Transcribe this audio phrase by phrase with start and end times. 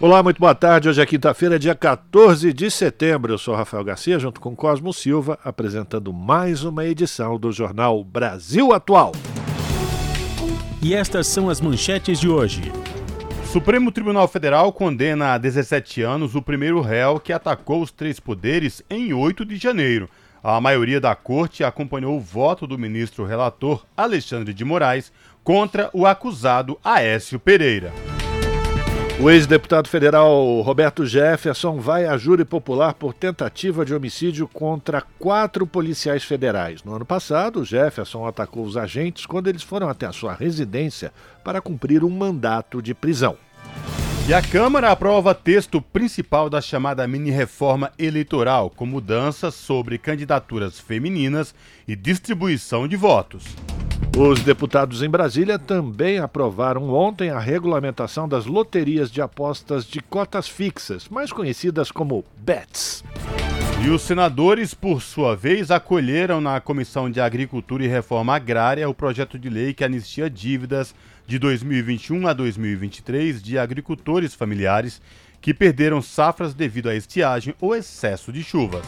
[0.00, 0.88] Olá, muito boa tarde.
[0.88, 3.32] Hoje é quinta-feira, dia 14 de setembro.
[3.32, 8.72] Eu sou Rafael Garcia, junto com Cosmo Silva, apresentando mais uma edição do Jornal Brasil
[8.72, 9.10] Atual.
[10.80, 12.70] E estas são as manchetes de hoje.
[13.46, 18.80] Supremo Tribunal Federal condena a 17 anos o primeiro réu que atacou os três poderes
[18.88, 20.08] em 8 de janeiro.
[20.44, 26.06] A maioria da corte acompanhou o voto do ministro relator Alexandre de Moraes contra o
[26.06, 27.92] acusado Aécio Pereira.
[29.20, 35.66] O ex-deputado federal Roberto Jefferson vai a júri popular por tentativa de homicídio contra quatro
[35.66, 36.84] policiais federais.
[36.84, 41.60] No ano passado, Jefferson atacou os agentes quando eles foram até a sua residência para
[41.60, 43.36] cumprir um mandato de prisão.
[44.28, 51.52] E a Câmara aprova texto principal da chamada mini-reforma eleitoral, com mudanças sobre candidaturas femininas
[51.88, 53.42] e distribuição de votos.
[54.16, 60.48] Os deputados em Brasília também aprovaram ontem a regulamentação das loterias de apostas de cotas
[60.48, 63.04] fixas, mais conhecidas como BETs.
[63.84, 68.94] E os senadores, por sua vez, acolheram na Comissão de Agricultura e Reforma Agrária o
[68.94, 70.92] projeto de lei que anistia dívidas
[71.24, 75.00] de 2021 a 2023 de agricultores familiares
[75.40, 78.84] que perderam safras devido à estiagem ou excesso de chuvas.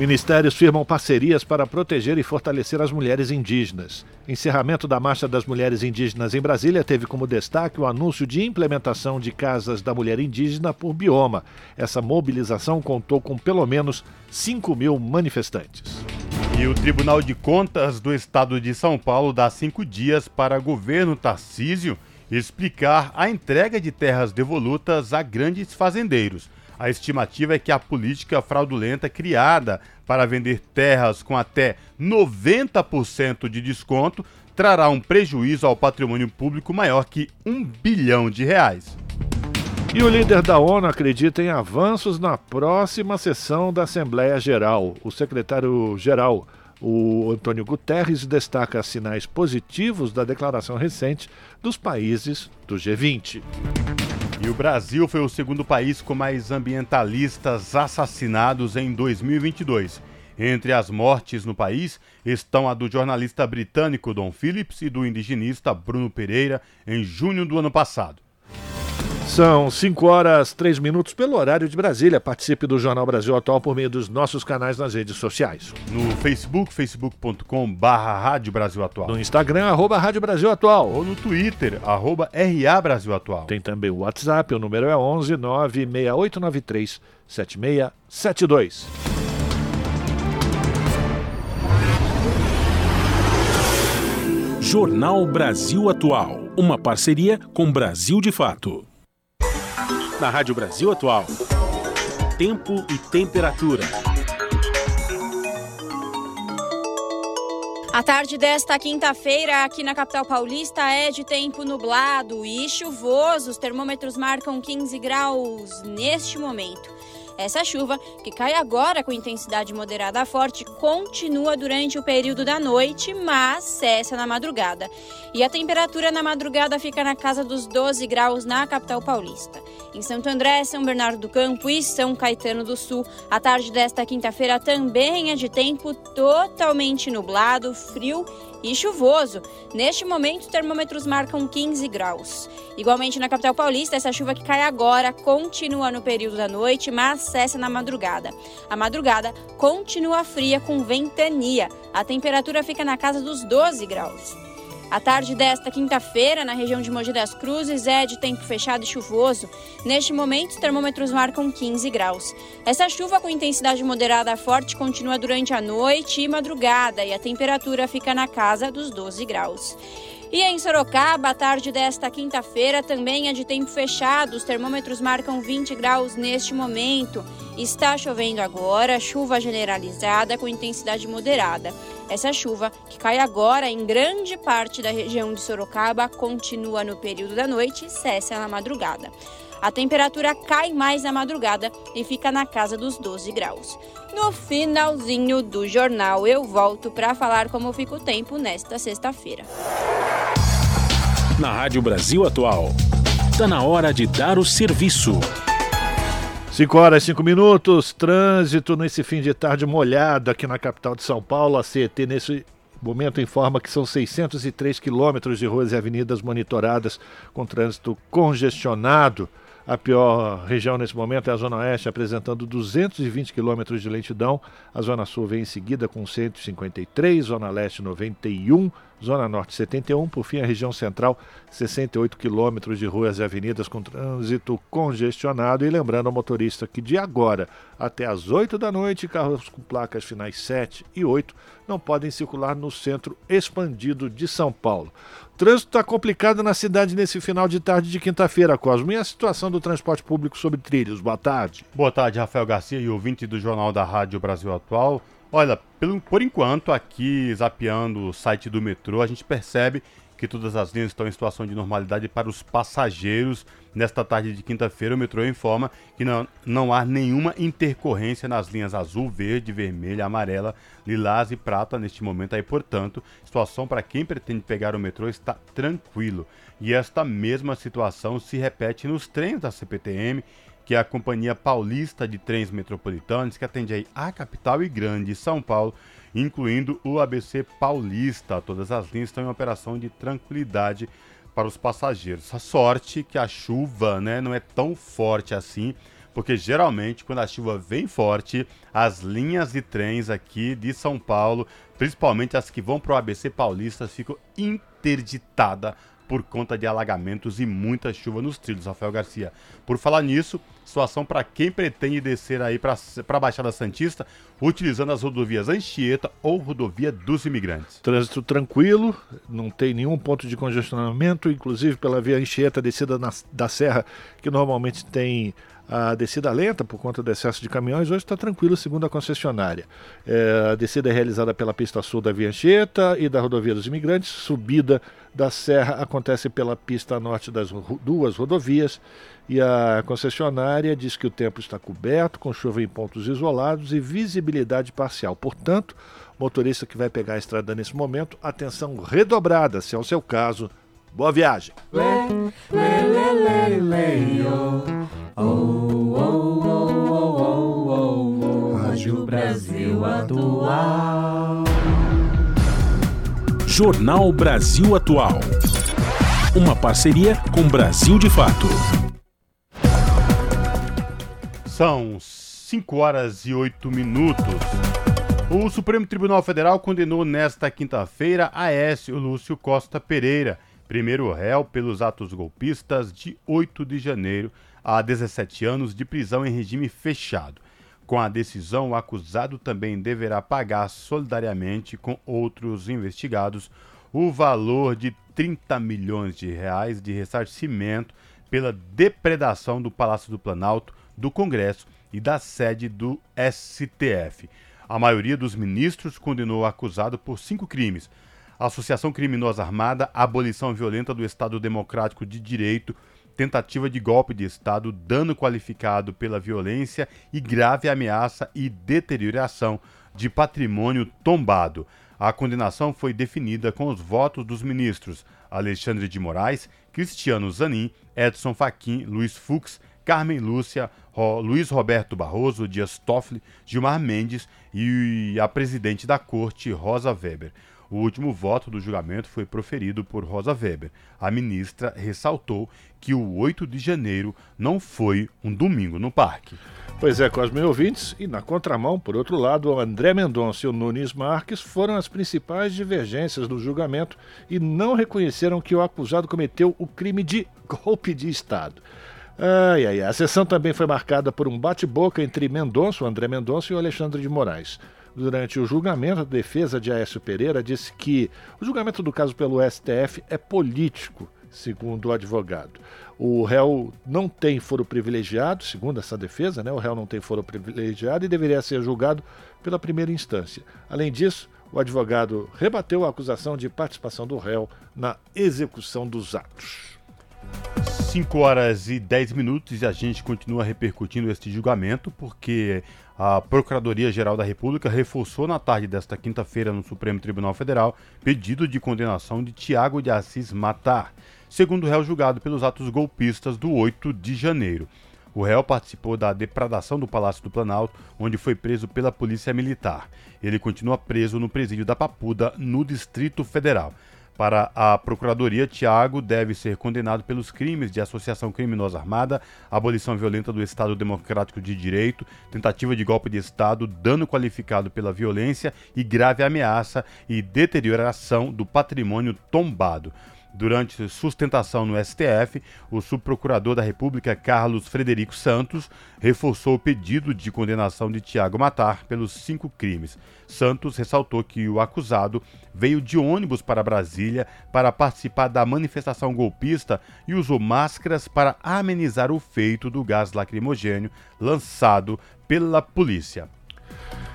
[0.00, 4.06] Ministérios firmam parcerias para proteger e fortalecer as mulheres indígenas.
[4.26, 9.20] Encerramento da Marcha das Mulheres Indígenas em Brasília teve como destaque o anúncio de implementação
[9.20, 11.44] de casas da mulher indígena por bioma.
[11.76, 16.02] Essa mobilização contou com pelo menos 5 mil manifestantes.
[16.58, 21.14] E o Tribunal de Contas do Estado de São Paulo dá cinco dias para governo
[21.14, 21.98] Tarcísio
[22.30, 26.48] explicar a entrega de terras devolutas a grandes fazendeiros.
[26.80, 33.60] A estimativa é que a política fraudulenta criada para vender terras com até 90% de
[33.60, 34.24] desconto
[34.56, 38.96] trará um prejuízo ao patrimônio público maior que um bilhão de reais.
[39.94, 44.94] E o líder da ONU acredita em avanços na próxima sessão da Assembleia Geral.
[45.04, 46.48] O secretário-geral,
[46.80, 51.28] o Antônio Guterres, destaca sinais positivos da declaração recente
[51.62, 53.42] dos países do G20.
[54.42, 60.02] E o Brasil foi o segundo país com mais ambientalistas assassinados em 2022.
[60.38, 65.74] Entre as mortes no país estão a do jornalista britânico Don Phillips e do indigenista
[65.74, 68.22] Bruno Pereira em junho do ano passado.
[69.30, 72.20] São 5 horas 3 minutos pelo horário de Brasília.
[72.20, 75.72] Participe do Jornal Brasil Atual por meio dos nossos canais nas redes sociais.
[75.92, 79.06] No Facebook, facebook.com barra Rádio Brasil Atual.
[79.06, 80.90] No Instagram, arroba Rádio Brasil Atual.
[80.90, 83.44] Ou no Twitter, arroba RA Brasil Atual.
[83.44, 88.88] Tem também o WhatsApp, o número é 11 96893 7672.
[94.60, 96.40] Jornal Brasil Atual.
[96.56, 98.89] Uma parceria com Brasil de Fato
[100.20, 101.24] na Rádio Brasil Atual.
[102.36, 103.84] Tempo e temperatura.
[107.90, 113.50] A tarde desta quinta-feira aqui na capital paulista é de tempo nublado e chuvoso.
[113.50, 116.90] Os termômetros marcam 15 graus neste momento.
[117.38, 122.60] Essa chuva, que cai agora com intensidade moderada a forte, continua durante o período da
[122.60, 124.90] noite, mas cessa na madrugada.
[125.32, 129.58] E a temperatura na madrugada fica na casa dos 12 graus na capital paulista.
[129.92, 134.06] Em Santo André, São Bernardo do Campo e São Caetano do Sul, a tarde desta
[134.06, 138.24] quinta-feira também é de tempo totalmente nublado, frio
[138.62, 139.42] e chuvoso.
[139.74, 142.48] Neste momento, termômetros marcam 15 graus.
[142.76, 147.22] Igualmente na capital paulista, essa chuva que cai agora continua no período da noite, mas
[147.22, 148.30] cessa na madrugada.
[148.68, 151.68] A madrugada continua fria com ventania.
[151.92, 154.49] A temperatura fica na casa dos 12 graus.
[154.90, 158.86] A tarde desta quinta-feira, na região de Mogi das Cruzes, é de tempo fechado e
[158.86, 159.48] chuvoso.
[159.84, 162.34] Neste momento, os termômetros marcam 15 graus.
[162.66, 167.20] Essa chuva com intensidade moderada a forte continua durante a noite e madrugada e a
[167.20, 169.78] temperatura fica na casa dos 12 graus.
[170.32, 174.36] E em Sorocaba, a tarde desta quinta-feira também é de tempo fechado.
[174.36, 177.24] Os termômetros marcam 20 graus neste momento.
[177.58, 181.74] Está chovendo agora, chuva generalizada com intensidade moderada.
[182.08, 187.34] Essa chuva, que cai agora em grande parte da região de Sorocaba, continua no período
[187.34, 189.10] da noite e cessa na madrugada.
[189.60, 193.76] A temperatura cai mais na madrugada e fica na casa dos 12 graus.
[194.14, 199.44] No finalzinho do jornal, eu volto para falar como fica o tempo nesta sexta-feira.
[201.38, 202.70] Na Rádio Brasil Atual,
[203.30, 205.18] está na hora de dar o serviço.
[206.52, 211.02] 5 horas e 5 minutos, trânsito nesse fim de tarde molhado aqui na capital de
[211.02, 211.56] São Paulo.
[211.56, 212.44] A CET nesse
[212.82, 216.98] momento informa que são 603 quilômetros de ruas e avenidas monitoradas
[217.32, 219.28] com trânsito congestionado.
[219.70, 224.40] A pior região nesse momento é a Zona Oeste, apresentando 220 quilômetros de lentidão.
[224.74, 228.68] A Zona Sul vem em seguida com 153, Zona Leste 91,
[229.02, 231.18] Zona Norte 71, por fim a região central
[231.50, 235.64] 68 quilômetros de ruas e avenidas com trânsito congestionado.
[235.64, 237.48] E lembrando ao motorista que de agora
[237.78, 241.34] até as 8 da noite, carros com placas finais 7 e 8
[241.66, 244.92] não podem circular no centro expandido de São Paulo.
[245.36, 248.92] Trânsito está complicado na cidade nesse final de tarde de quinta-feira, Cosmo.
[248.92, 251.00] E a situação do transporte público sobre trilhos?
[251.00, 251.64] Boa tarde.
[251.74, 255.00] Boa tarde, Rafael Garcia e ouvinte do Jornal da Rádio Brasil Atual.
[255.32, 259.80] Olha, pelo, por enquanto, aqui zapeando o site do metrô, a gente percebe
[260.18, 263.46] que todas as linhas estão em situação de normalidade para os passageiros.
[263.72, 268.74] Nesta tarde de quinta-feira, o metrô informa que não, não há nenhuma intercorrência nas linhas
[268.74, 270.54] azul, verde, vermelha, amarela,
[270.84, 272.34] lilás e prata neste momento.
[272.34, 276.26] Aí, portanto, situação para quem pretende pegar o metrô está tranquilo.
[276.60, 280.24] E esta mesma situação se repete nos trens da CPTM
[280.70, 285.42] que é a Companhia Paulista de Trens Metropolitanos, que atende a capital e grande São
[285.42, 285.74] Paulo,
[286.14, 288.40] incluindo o ABC Paulista.
[288.40, 290.88] Todas as linhas estão em operação de tranquilidade
[291.34, 292.32] para os passageiros.
[292.32, 295.74] A sorte que a chuva né, não é tão forte assim,
[296.14, 301.48] porque geralmente quando a chuva vem forte, as linhas de trens aqui de São Paulo,
[301.76, 305.74] principalmente as que vão para o ABC Paulista, ficam interditadas
[306.10, 309.32] por conta de alagamentos e muita chuva nos trilhos, Rafael Garcia.
[309.64, 312.76] Por falar nisso, situação para quem pretende descer aí para
[313.08, 314.04] a Baixada Santista,
[314.42, 317.78] utilizando as rodovias Anchieta ou rodovia dos imigrantes.
[317.78, 318.92] Trânsito tranquilo,
[319.28, 323.86] não tem nenhum ponto de congestionamento, inclusive pela via Anchieta, descida na, da serra,
[324.20, 325.32] que normalmente tem
[325.70, 329.66] a descida lenta por conta do excesso de caminhões, hoje está tranquilo, segundo a concessionária.
[330.04, 333.68] É, a descida é realizada pela pista sul da Via Anchieta e da rodovia dos
[333.68, 334.82] imigrantes, subida
[335.14, 337.52] da serra acontece pela pista norte das
[337.84, 338.80] duas rodovias
[339.28, 343.78] e a concessionária diz que o tempo está coberto, com chuva em pontos isolados e
[343.78, 345.14] visibilidade parcial.
[345.14, 345.76] Portanto,
[346.18, 350.50] motorista que vai pegar a estrada nesse momento, atenção redobrada, se é o seu caso.
[350.92, 351.54] Boa viagem!
[351.72, 351.82] Lê,
[352.50, 354.79] lê, lê,
[355.20, 357.12] oh, oh,
[357.68, 361.44] oh, Rádio Brasil Atual.
[363.46, 365.20] Jornal Brasil Atual.
[366.34, 368.46] Uma parceria com Brasil de Fato.
[371.44, 374.24] São 5 horas e 8 minutos.
[375.30, 382.14] O Supremo Tribunal Federal condenou nesta quinta-feira Aécio Lúcio Costa Pereira, primeiro réu pelos atos
[382.14, 384.32] golpistas de 8 de janeiro,
[384.62, 387.40] a 17 anos de prisão em regime fechado.
[387.86, 393.50] Com a decisão, o acusado também deverá pagar solidariamente com outros investigados
[393.92, 397.94] o valor de 30 milhões de reais de ressarcimento
[398.30, 404.30] pela depredação do Palácio do Planalto do Congresso e da sede do STF.
[404.68, 407.90] A maioria dos ministros condenou o acusado por cinco crimes:
[408.38, 412.76] associação criminosa armada, abolição violenta do Estado Democrático de Direito,
[413.16, 419.60] tentativa de golpe de Estado, dano qualificado pela violência e grave ameaça e deterioração
[419.94, 421.66] de patrimônio tombado.
[421.98, 428.32] A condenação foi definida com os votos dos ministros Alexandre de Moraes, Cristiano Zanin, Edson
[428.32, 430.70] Fachin, Luiz Fux Carmen Lúcia,
[431.22, 437.32] Luiz Roberto Barroso, Dias Toffoli, Gilmar Mendes e a presidente da corte, Rosa Weber.
[437.70, 440.72] O último voto do julgamento foi proferido por Rosa Weber.
[441.00, 442.48] A ministra ressaltou
[442.80, 446.34] que o 8 de janeiro não foi um domingo no parque.
[446.80, 450.46] Pois é, com os meus ouvintes, e na contramão, por outro lado, o André Mendonça
[450.46, 453.96] e o Nunes Marques foram as principais divergências do julgamento
[454.28, 458.60] e não reconheceram que o acusado cometeu o crime de golpe de Estado.
[459.16, 459.88] Ai, ai, ai.
[459.88, 463.58] A sessão também foi marcada por um bate-boca entre Mendonça, o André Mendonça e o
[463.58, 464.58] Alexandre de Moraes.
[464.94, 469.40] Durante o julgamento, a defesa de Aécio Pereira disse que o julgamento do caso pelo
[469.48, 472.60] STF é político, segundo o advogado.
[472.98, 476.52] O réu não tem foro privilegiado, segundo essa defesa, né?
[476.52, 479.02] o réu não tem foro privilegiado e deveria ser julgado
[479.42, 480.42] pela primeira instância.
[480.68, 486.78] Além disso, o advogado rebateu a acusação de participação do réu na execução dos atos.
[487.90, 492.62] 5 horas e 10 minutos e a gente continua repercutindo este julgamento porque
[493.02, 498.60] a Procuradoria-Geral da República reforçou na tarde desta quinta-feira no Supremo Tribunal Federal pedido de
[498.60, 500.92] condenação de Tiago de Assis Matar,
[501.26, 504.68] segundo réu julgado pelos atos golpistas do 8 de janeiro.
[505.14, 509.88] O réu participou da depredação do Palácio do Planalto, onde foi preso pela Polícia Militar.
[510.22, 513.72] Ele continua preso no presídio da Papuda, no Distrito Federal.
[514.20, 520.30] Para a Procuradoria, Tiago deve ser condenado pelos crimes de associação criminosa armada, abolição violenta
[520.30, 525.82] do Estado Democrático de Direito, tentativa de golpe de Estado, dano qualificado pela violência e
[525.82, 529.90] grave ameaça e deterioração do patrimônio tombado.
[530.32, 535.68] Durante sustentação no STF, o subprocurador da República, Carlos Frederico Santos,
[536.00, 539.98] reforçou o pedido de condenação de Tiago Matar pelos cinco crimes.
[540.28, 542.22] Santos ressaltou que o acusado
[542.54, 549.10] veio de ônibus para Brasília para participar da manifestação golpista e usou máscaras para amenizar
[549.10, 553.28] o feito do gás lacrimogênio lançado pela polícia.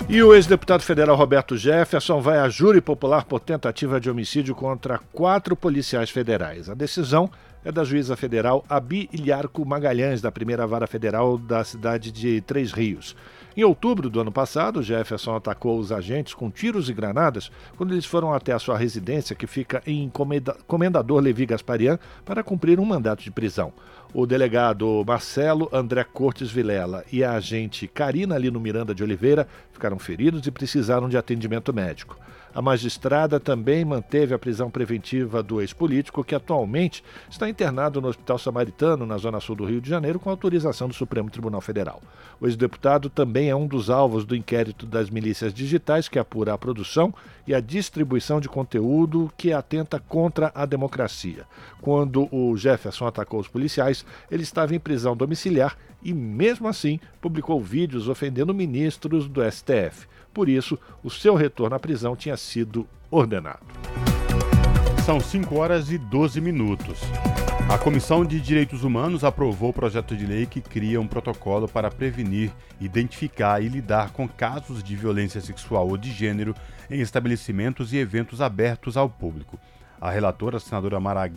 [0.08, 5.00] E o ex-deputado federal Roberto Jefferson vai a júri popular por tentativa de homicídio contra
[5.12, 6.70] quatro policiais federais.
[6.70, 7.30] A decisão
[7.64, 12.72] é da juíza federal Abi Ilharco Magalhães, da primeira vara federal da cidade de Três
[12.72, 13.16] Rios.
[13.58, 18.06] Em outubro do ano passado, Jefferson atacou os agentes com tiros e granadas quando eles
[18.06, 20.12] foram até a sua residência, que fica em
[20.68, 23.72] Comendador Levi Gasparian, para cumprir um mandato de prisão.
[24.14, 30.00] O delegado Marcelo André Cortes Vilela e a agente Karina Lino Miranda de Oliveira ficaram
[30.00, 32.18] feridos e precisaram de atendimento médico.
[32.56, 38.38] A magistrada também manteve a prisão preventiva do ex-político, que atualmente está internado no Hospital
[38.38, 42.02] Samaritano, na Zona Sul do Rio de Janeiro, com autorização do Supremo Tribunal Federal.
[42.40, 46.58] O ex-deputado também é um dos alvos do inquérito das milícias digitais, que apura a
[46.58, 47.14] produção
[47.46, 51.44] e a distribuição de conteúdo que atenta contra a democracia.
[51.82, 57.60] Quando o Jefferson atacou os policiais, ele estava em prisão domiciliar e, mesmo assim, publicou
[57.60, 60.08] vídeos ofendendo ministros do STF.
[60.36, 63.66] Por isso, o seu retorno à prisão tinha sido ordenado.
[65.06, 67.00] São 5 horas e 12 minutos.
[67.70, 71.90] A Comissão de Direitos Humanos aprovou o projeto de lei que cria um protocolo para
[71.90, 72.52] prevenir,
[72.82, 76.54] identificar e lidar com casos de violência sexual ou de gênero
[76.92, 79.58] em estabelecimentos e eventos abertos ao público.
[80.02, 81.32] A relatora, a senadora Mara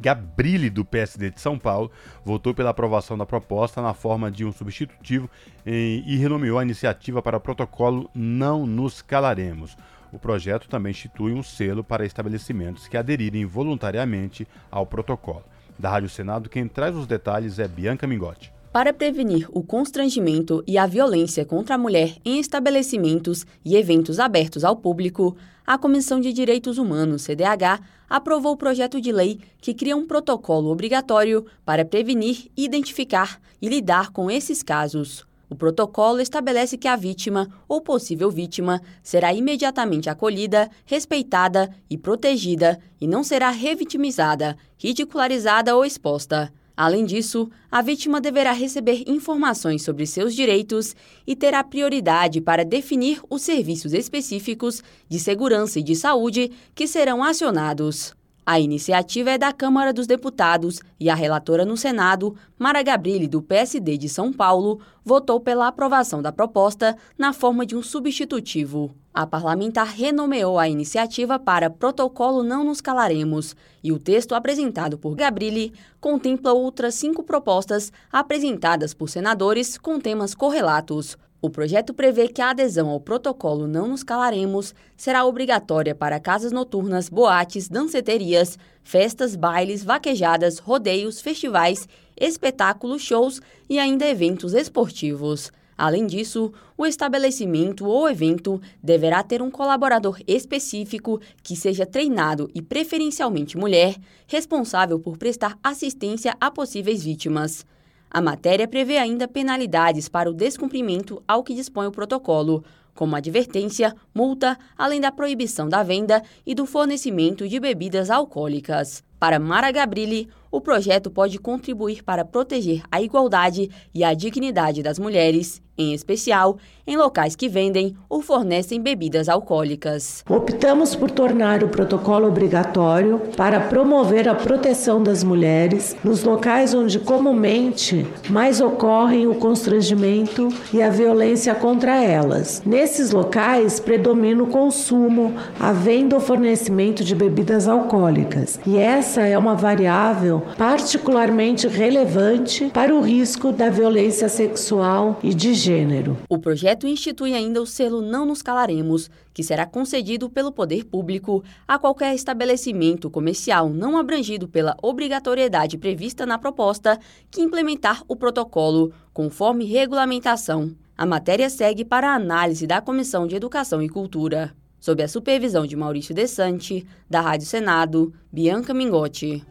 [0.00, 1.90] Gabrilli, do PSD de São Paulo,
[2.24, 5.28] votou pela aprovação da proposta na forma de um substitutivo
[5.66, 9.76] e renomeou a iniciativa para o protocolo Não Nos Calaremos.
[10.12, 15.44] O projeto também institui um selo para estabelecimentos que aderirem voluntariamente ao protocolo.
[15.78, 18.52] Da Rádio Senado, quem traz os detalhes é Bianca Mingotti.
[18.72, 24.62] Para prevenir o constrangimento e a violência contra a mulher em estabelecimentos e eventos abertos
[24.62, 25.34] ao público,
[25.66, 30.70] a Comissão de Direitos Humanos, CDH, aprovou o projeto de lei que cria um protocolo
[30.70, 35.26] obrigatório para prevenir, identificar e lidar com esses casos.
[35.48, 42.78] O protocolo estabelece que a vítima ou possível vítima será imediatamente acolhida, respeitada e protegida
[43.00, 46.52] e não será revitimizada, ridicularizada ou exposta.
[46.78, 50.94] Além disso, a vítima deverá receber informações sobre seus direitos
[51.26, 57.24] e terá prioridade para definir os serviços específicos de segurança e de saúde que serão
[57.24, 58.14] acionados.
[58.50, 63.42] A iniciativa é da Câmara dos Deputados e a relatora no Senado, Mara Gabrilli, do
[63.42, 68.90] PSD de São Paulo, votou pela aprovação da proposta na forma de um substitutivo.
[69.12, 75.14] A parlamentar renomeou a iniciativa para Protocolo Não Nos Calaremos e o texto apresentado por
[75.14, 82.42] Gabrilli contempla outras cinco propostas apresentadas por senadores com temas correlatos, o projeto prevê que
[82.42, 89.36] a adesão ao protocolo Não Nos Calaremos será obrigatória para casas noturnas, boates, danceterias, festas,
[89.36, 93.40] bailes, vaquejadas, rodeios, festivais, espetáculos, shows
[93.70, 95.52] e ainda eventos esportivos.
[95.76, 102.60] Além disso, o estabelecimento ou evento deverá ter um colaborador específico que seja treinado e
[102.60, 103.94] preferencialmente mulher,
[104.26, 107.64] responsável por prestar assistência a possíveis vítimas.
[108.10, 113.94] A matéria prevê ainda penalidades para o descumprimento ao que dispõe o protocolo, como advertência,
[114.12, 119.04] multa, além da proibição da venda e do fornecimento de bebidas alcoólicas.
[119.20, 124.98] Para Mara Gabrilli, o projeto pode contribuir para proteger a igualdade e a dignidade das
[124.98, 126.58] mulheres em especial
[126.88, 130.24] em locais que vendem ou fornecem bebidas alcoólicas.
[130.26, 136.98] Optamos por tornar o protocolo obrigatório para promover a proteção das mulheres nos locais onde
[136.98, 142.62] comumente mais ocorrem o constrangimento e a violência contra elas.
[142.64, 149.36] Nesses locais predomina o consumo, a venda ou fornecimento de bebidas alcoólicas, e essa é
[149.36, 156.16] uma variável particularmente relevante para o risco da violência sexual e de gênero.
[156.30, 161.42] O projeto institui ainda o selo Não Nos Calaremos, que será concedido pelo poder público
[161.66, 166.98] a qualquer estabelecimento comercial não abrangido pela obrigatoriedade prevista na proposta
[167.30, 170.76] que implementar o protocolo conforme regulamentação.
[170.96, 174.54] A matéria segue para a análise da Comissão de Educação e Cultura.
[174.80, 179.44] Sob a supervisão de Maurício Desante, da Rádio Senado, Bianca Mingotti.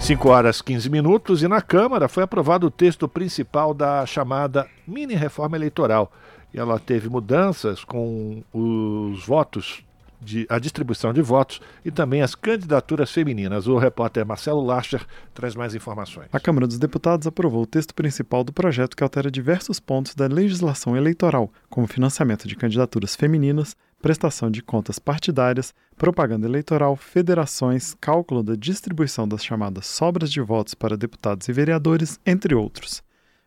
[0.00, 5.14] 5 horas 15 minutos e na Câmara foi aprovado o texto principal da chamada mini
[5.14, 6.10] reforma eleitoral.
[6.52, 9.84] E ela teve mudanças com os votos,
[10.20, 13.66] de, a distribuição de votos e também as candidaturas femininas.
[13.66, 16.28] O repórter Marcelo Lacher traz mais informações.
[16.32, 20.26] A Câmara dos Deputados aprovou o texto principal do projeto que altera diversos pontos da
[20.26, 28.42] legislação eleitoral, como financiamento de candidaturas femininas, prestação de contas partidárias, propaganda eleitoral, federações, cálculo
[28.42, 33.02] da distribuição das chamadas sobras de votos para deputados e vereadores, entre outros.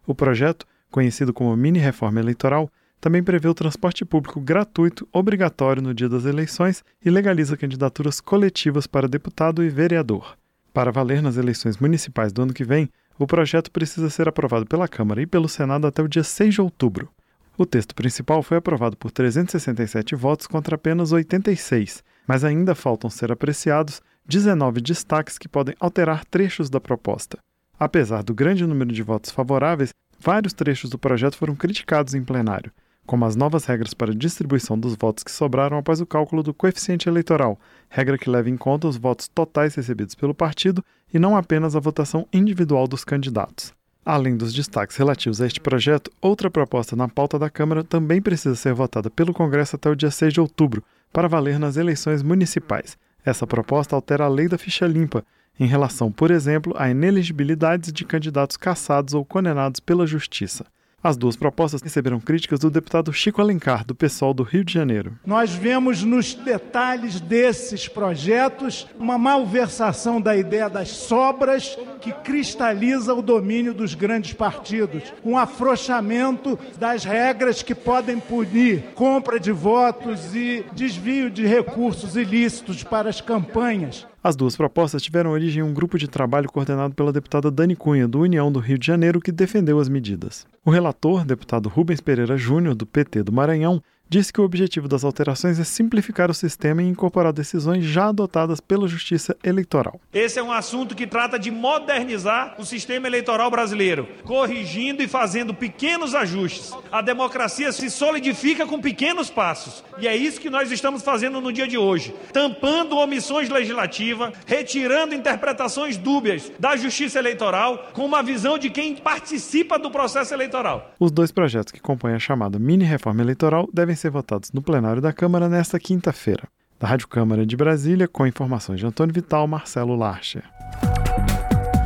[0.05, 2.70] O projeto, conhecido como mini reforma eleitoral,
[3.01, 8.86] também prevê o transporte público gratuito obrigatório no dia das eleições e legaliza candidaturas coletivas
[8.86, 10.38] para deputado e vereador.
[10.72, 14.88] Para valer nas eleições municipais do ano que vem, o projeto precisa ser aprovado pela
[14.88, 17.10] Câmara e pelo Senado até o dia 6 de outubro.
[17.58, 23.31] O texto principal foi aprovado por 367 votos contra apenas 86, mas ainda faltam ser
[23.31, 27.39] apreciados 19 destaques que podem alterar trechos da proposta.
[27.79, 29.89] Apesar do grande número de votos favoráveis,
[30.20, 32.72] vários trechos do projeto foram criticados em plenário,
[33.05, 37.10] como as novas regras para distribuição dos votos que sobraram após o cálculo do coeficiente
[37.10, 41.75] eleitoral, regra que leva em conta os votos totais recebidos pelo partido e não apenas
[41.75, 43.74] a votação individual dos candidatos.
[44.03, 48.55] Além dos destaques relativos a este projeto, outra proposta na pauta da Câmara também precisa
[48.55, 52.98] ser votada pelo Congresso até o dia 6 de outubro, para valer nas eleições municipais.
[53.24, 55.24] Essa proposta altera a lei da ficha limpa,
[55.60, 60.65] em relação, por exemplo, a ineligibilidades de candidatos caçados ou condenados pela Justiça.
[61.03, 65.17] As duas propostas receberam críticas do deputado Chico Alencar, do PSOL do Rio de Janeiro.
[65.25, 73.22] Nós vemos nos detalhes desses projetos uma malversação da ideia das sobras que cristaliza o
[73.22, 80.64] domínio dos grandes partidos, um afrouxamento das regras que podem punir compra de votos e
[80.74, 84.05] desvio de recursos ilícitos para as campanhas.
[84.24, 88.07] As duas propostas tiveram origem em um grupo de trabalho coordenado pela deputada Dani Cunha,
[88.07, 90.46] do União do Rio de Janeiro, que defendeu as medidas.
[90.64, 95.05] O relator, deputado Rubens Pereira Júnior, do PT do Maranhão, disse que o objetivo das
[95.05, 100.01] alterações é simplificar o sistema e incorporar decisões já adotadas pela Justiça Eleitoral.
[100.13, 105.53] Esse é um assunto que trata de modernizar o sistema eleitoral brasileiro, corrigindo e fazendo
[105.53, 106.74] pequenos ajustes.
[106.91, 109.81] A democracia se solidifica com pequenos passos.
[109.97, 115.15] E é isso que nós estamos fazendo no dia de hoje, tampando omissões legislativas, retirando
[115.15, 120.93] interpretações dúbias da Justiça Eleitoral, com uma visão de quem participa do processo eleitoral.
[121.00, 125.01] Os dois projetos que compõem a chamada mini reforma eleitoral devem ser votados no plenário
[125.01, 126.48] da Câmara nesta quinta-feira.
[126.79, 130.44] Da Rádio Câmara de Brasília, com informações de Antônio Vital, Marcelo Larcher.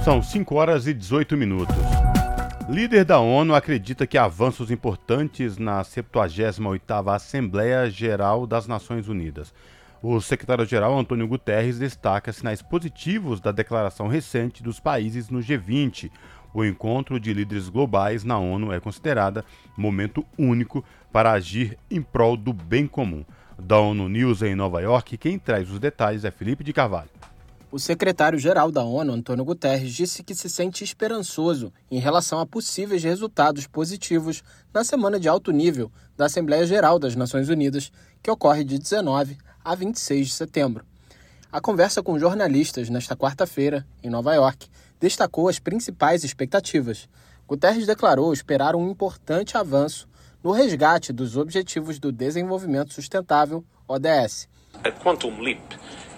[0.04, 1.76] São 5 horas e 18 minutos.
[2.70, 9.54] Líder da ONU acredita que avanços importantes na 78ª Assembleia Geral das Nações Unidas.
[10.02, 16.10] O secretário-geral Antônio Guterres destaca sinais positivos da declaração recente dos países no G20,
[16.56, 19.44] o encontro de líderes globais na ONU é considerada
[19.76, 23.24] momento único para agir em prol do bem comum.
[23.58, 27.10] Da ONU News em Nova York, quem traz os detalhes é Felipe de Carvalho.
[27.72, 33.02] O secretário-geral da ONU, Antônio Guterres, disse que se sente esperançoso em relação a possíveis
[33.02, 38.66] resultados positivos na semana de alto nível da Assembleia Geral das Nações Unidas, que ocorre
[38.66, 40.84] de 19 a 26 de setembro.
[41.50, 44.68] A conversa com jornalistas nesta quarta-feira, em Nova York,
[45.00, 47.08] destacou as principais expectativas.
[47.48, 50.10] Guterres declarou esperar um importante avanço
[50.46, 54.48] no resgate dos Objetivos do Desenvolvimento Sustentável, ODS.
[54.84, 55.60] A quantum leap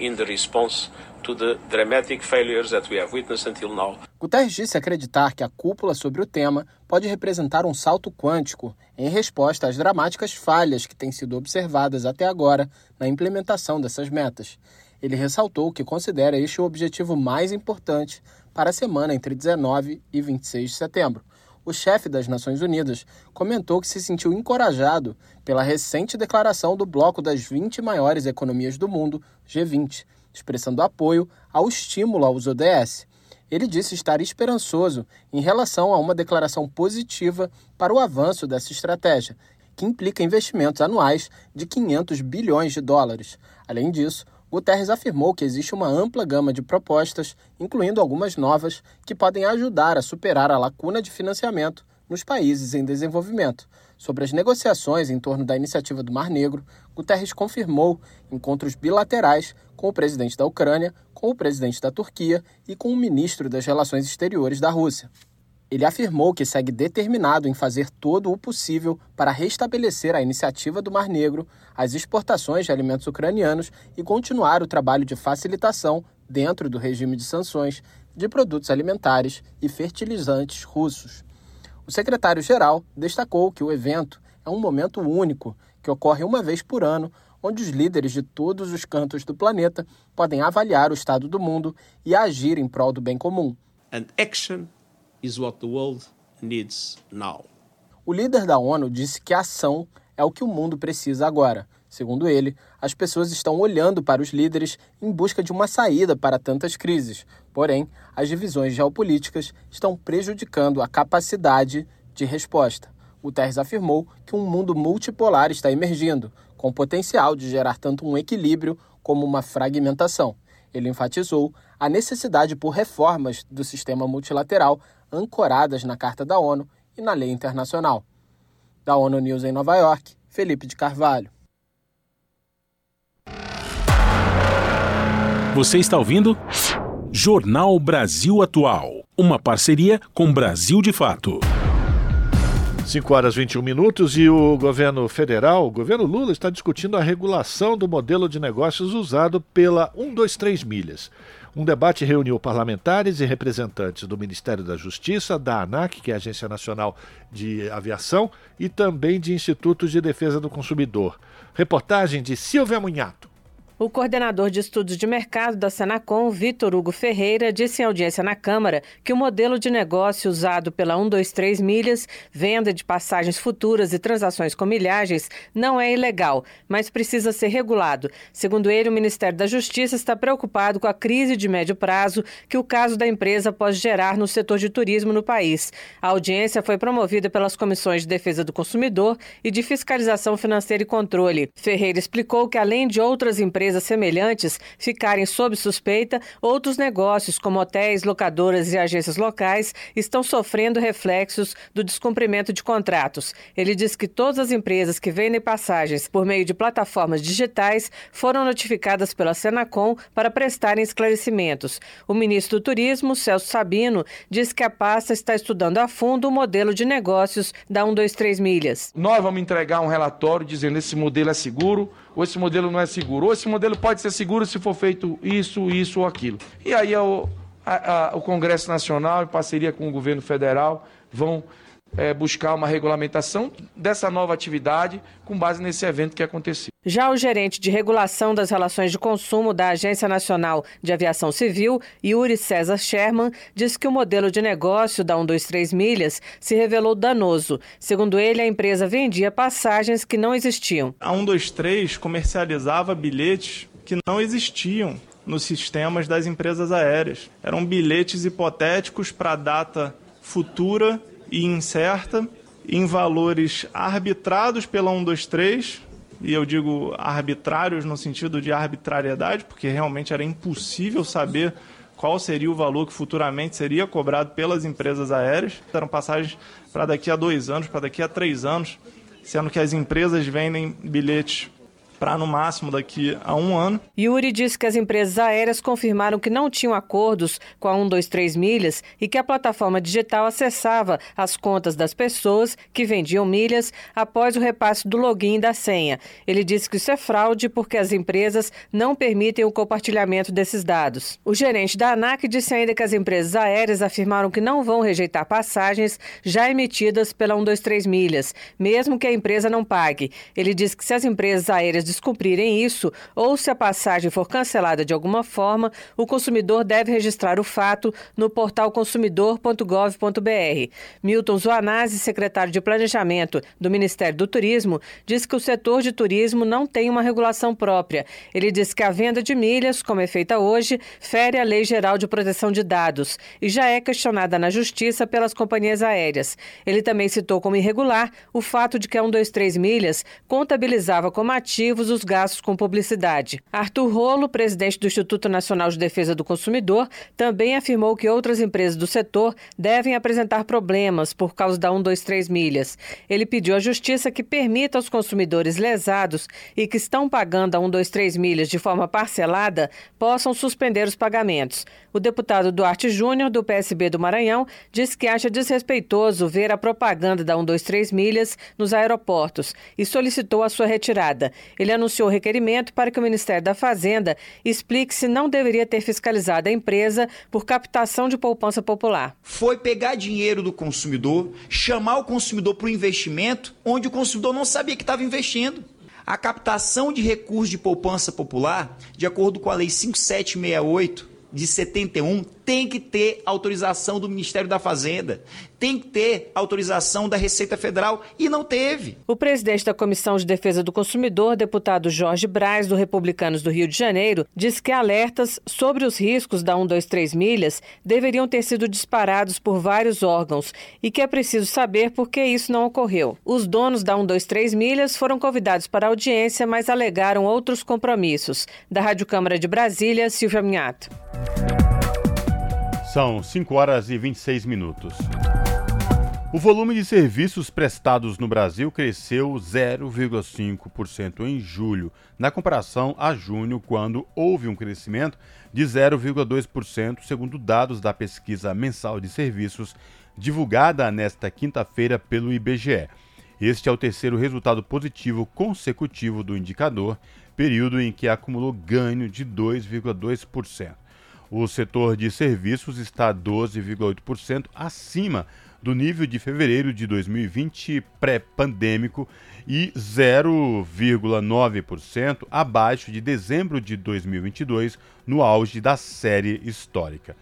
[0.02, 0.90] in the response
[1.24, 3.98] to the dramatic failures that we have witnessed until now.
[4.20, 9.08] Guterres disse acreditar que a cúpula sobre o tema pode representar um salto quântico em
[9.08, 14.60] resposta às dramáticas falhas que têm sido observadas até agora na implementação dessas metas.
[15.02, 18.22] Ele ressaltou que considera este o objetivo mais importante
[18.54, 21.24] para a semana entre 19 e 26 de setembro.
[21.68, 27.22] O chefe das Nações Unidas comentou que se sentiu encorajado pela recente declaração do bloco
[27.22, 33.06] das 20 maiores economias do mundo, G20, expressando apoio ao estímulo aos ODS.
[33.52, 39.36] Ele disse estar esperançoso em relação a uma declaração positiva para o avanço dessa estratégia,
[39.76, 43.38] que implica investimentos anuais de 500 bilhões de dólares.
[43.68, 49.14] Além disso, Guterres afirmou que existe uma ampla gama de propostas, incluindo algumas novas, que
[49.14, 53.68] podem ajudar a superar a lacuna de financiamento nos países em desenvolvimento.
[53.98, 58.00] Sobre as negociações em torno da iniciativa do Mar Negro, Guterres confirmou
[58.32, 62.96] encontros bilaterais com o presidente da Ucrânia, com o presidente da Turquia e com o
[62.96, 65.12] ministro das Relações Exteriores da Rússia.
[65.70, 70.90] Ele afirmou que segue determinado em fazer todo o possível para restabelecer a iniciativa do
[70.90, 76.78] Mar Negro, as exportações de alimentos ucranianos e continuar o trabalho de facilitação, dentro do
[76.78, 77.84] regime de sanções,
[78.16, 81.24] de produtos alimentares e fertilizantes russos.
[81.86, 86.84] O secretário-geral destacou que o evento é um momento único que ocorre uma vez por
[86.84, 87.12] ano,
[87.44, 91.76] onde os líderes de todos os cantos do planeta podem avaliar o estado do mundo
[92.06, 93.56] e agir em prol do bem comum.
[93.92, 94.68] And action
[95.28, 96.06] is what the world
[96.42, 97.46] needs now.
[98.06, 101.68] O líder da ONU disse que a ação é o que o mundo precisa agora.
[101.90, 106.40] Segundo ele, as pessoas estão olhando para os líderes em busca de uma saída para
[106.40, 107.26] tantas crises.
[107.54, 112.90] Porém, as divisões geopolíticas estão prejudicando a capacidade de resposta.
[113.22, 118.78] Guterres afirmou que um mundo multipolar está emergindo, com potencial de gerar tanto um equilíbrio
[119.04, 120.36] como uma fragmentação.
[120.74, 124.80] Ele enfatizou a necessidade por reformas do sistema multilateral
[125.12, 126.68] ancoradas na Carta da ONU
[126.98, 128.04] e na lei internacional.
[128.86, 131.30] Da ONU News em Nova York, Felipe de Carvalho.
[135.56, 136.38] Você está ouvindo?
[137.12, 141.40] Jornal Brasil Atual, uma parceria com Brasil de Fato.
[142.86, 147.78] 5 horas 21 minutos e o governo federal, o governo Lula, está discutindo a regulação
[147.78, 151.12] do modelo de negócios usado pela 123 Milhas.
[151.58, 156.18] Um debate reuniu parlamentares e representantes do Ministério da Justiça, da ANAC, que é a
[156.18, 156.96] Agência Nacional
[157.32, 161.20] de Aviação, e também de institutos de defesa do consumidor.
[161.56, 163.27] Reportagem de Silvia Munhato.
[163.80, 168.36] O coordenador de estudos de mercado da Senacom, Vitor Hugo Ferreira, disse em audiência na
[168.36, 174.00] Câmara que o modelo de negócio usado pela 123 Milhas, venda de passagens futuras e
[174.00, 178.10] transações com milhagens, não é ilegal, mas precisa ser regulado.
[178.34, 182.58] Segundo ele, o Ministério da Justiça está preocupado com a crise de médio prazo que
[182.58, 185.72] o caso da empresa pode gerar no setor de turismo no país.
[186.02, 190.86] A audiência foi promovida pelas comissões de defesa do consumidor e de fiscalização financeira e
[190.86, 191.52] controle.
[191.56, 197.60] Ferreira explicou que, além de outras empresas, empresas semelhantes ficarem sob suspeita, outros negócios, como
[197.60, 203.34] hotéis, locadoras e agências locais, estão sofrendo reflexos do descumprimento de contratos.
[203.58, 208.46] Ele diz que todas as empresas que vendem passagens por meio de plataformas digitais foram
[208.46, 211.82] notificadas pela Senacom para prestarem esclarecimentos.
[212.08, 216.32] O ministro do Turismo, Celso Sabino, diz que a pasta está estudando a fundo o
[216.32, 218.94] modelo de negócios da 123 Milhas.
[218.96, 222.88] Nós vamos entregar um relatório dizendo esse modelo é seguro ou esse modelo não é
[222.88, 226.40] seguro, ou esse modelo pode ser seguro se for feito isso, isso ou aquilo.
[226.66, 227.30] E aí o,
[227.64, 231.44] a, a, o Congresso Nacional, em parceria com o governo federal, vão
[231.98, 236.72] é, buscar uma regulamentação dessa nova atividade com base nesse evento que aconteceu.
[236.86, 241.82] Já o gerente de regulação das relações de consumo da Agência Nacional de Aviação Civil,
[242.06, 247.60] Yuri César Sherman, diz que o modelo de negócio da 123 Milhas se revelou danoso.
[247.80, 250.96] Segundo ele, a empresa vendia passagens que não existiam.
[251.00, 257.30] A 123 comercializava bilhetes que não existiam nos sistemas das empresas aéreas.
[257.44, 262.28] Eram bilhetes hipotéticos para data futura e incerta,
[262.68, 265.82] em valores arbitrados pela 123,
[266.22, 271.54] e eu digo arbitrários no sentido de arbitrariedade, porque realmente era impossível saber
[271.96, 275.62] qual seria o valor que futuramente seria cobrado pelas empresas aéreas.
[275.74, 276.38] Eram passagens
[276.72, 278.78] para daqui a dois anos, para daqui a três anos,
[279.24, 281.50] sendo que as empresas vendem bilhetes
[282.00, 283.80] para no máximo daqui a um ano.
[283.98, 288.84] Yuri disse que as empresas aéreas confirmaram que não tinham acordos com a 123 Milhas
[289.00, 294.40] e que a plataforma digital acessava as contas das pessoas que vendiam milhas após o
[294.40, 296.00] repasse do login e da senha.
[296.26, 301.20] Ele disse que isso é fraude porque as empresas não permitem o compartilhamento desses dados.
[301.26, 305.26] O gerente da ANAC disse ainda que as empresas aéreas afirmaram que não vão rejeitar
[305.26, 310.12] passagens já emitidas pela 123 Milhas, mesmo que a empresa não pague.
[310.36, 314.86] Ele disse que se as empresas aéreas descumprirem isso ou se a passagem for cancelada
[314.86, 320.72] de alguma forma, o consumidor deve registrar o fato no portal consumidor.gov.br.
[321.02, 326.46] Milton Zoanazzi, secretário de Planejamento do Ministério do Turismo, diz que o setor de turismo
[326.46, 328.06] não tem uma regulação própria.
[328.34, 331.98] Ele diz que a venda de milhas, como é feita hoje, fere a Lei Geral
[331.98, 336.38] de Proteção de Dados e já é questionada na Justiça pelas companhias aéreas.
[336.66, 341.32] Ele também citou como irregular o fato de que a 123 Milhas contabilizava como
[341.80, 343.40] os gastos com publicidade.
[343.52, 348.76] Arthur Rolo, presidente do Instituto Nacional de Defesa do Consumidor, também afirmou que outras empresas
[348.76, 352.78] do setor devem apresentar problemas por causa da 123 Milhas.
[353.10, 358.18] Ele pediu à Justiça que permita aos consumidores lesados e que estão pagando a 123
[358.18, 361.66] Milhas de forma parcelada possam suspender os pagamentos.
[361.94, 367.24] O deputado Duarte Júnior, do PSB do Maranhão, diz que acha desrespeitoso ver a propaganda
[367.24, 371.32] da 123 Milhas nos aeroportos e solicitou a sua retirada.
[371.58, 376.50] Ele anunciou requerimento para que o Ministério da Fazenda explique se não deveria ter fiscalizado
[376.50, 379.16] a empresa por captação de poupança popular.
[379.22, 384.46] Foi pegar dinheiro do consumidor, chamar o consumidor para o investimento onde o consumidor não
[384.46, 385.64] sabia que estava investindo.
[386.06, 392.24] A captação de recursos de poupança popular, de acordo com a Lei 5768 de 71,
[392.48, 395.22] tem que ter autorização do Ministério da Fazenda,
[395.60, 398.98] tem que ter autorização da Receita Federal e não teve.
[399.06, 403.68] O presidente da Comissão de Defesa do Consumidor, deputado Jorge Braz, do Republicanos do Rio
[403.68, 409.40] de Janeiro, diz que alertas sobre os riscos da 123 milhas deveriam ter sido disparados
[409.40, 413.18] por vários órgãos e que é preciso saber por que isso não ocorreu.
[413.26, 418.48] Os donos da 123 milhas foram convidados para a audiência, mas alegaram outros compromissos.
[418.72, 420.88] Da Rádio Câmara de Brasília, Silvia Minhato.
[422.98, 424.92] São 5 horas e 26 minutos.
[426.34, 433.60] O volume de serviços prestados no Brasil cresceu 0,5% em julho, na comparação a junho,
[433.60, 435.16] quando houve um crescimento
[435.54, 439.76] de 0,2%, segundo dados da pesquisa mensal de serviços
[440.18, 442.90] divulgada nesta quinta-feira pelo IBGE.
[443.40, 446.98] Este é o terceiro resultado positivo consecutivo do indicador,
[447.36, 450.87] período em que acumulou ganho de 2,2%.
[451.30, 455.28] O setor de serviços está 12,8% acima
[455.62, 459.06] do nível de fevereiro de 2020 pré-pandêmico
[459.46, 467.14] e 0,9% abaixo de dezembro de 2022, no auge da série histórica.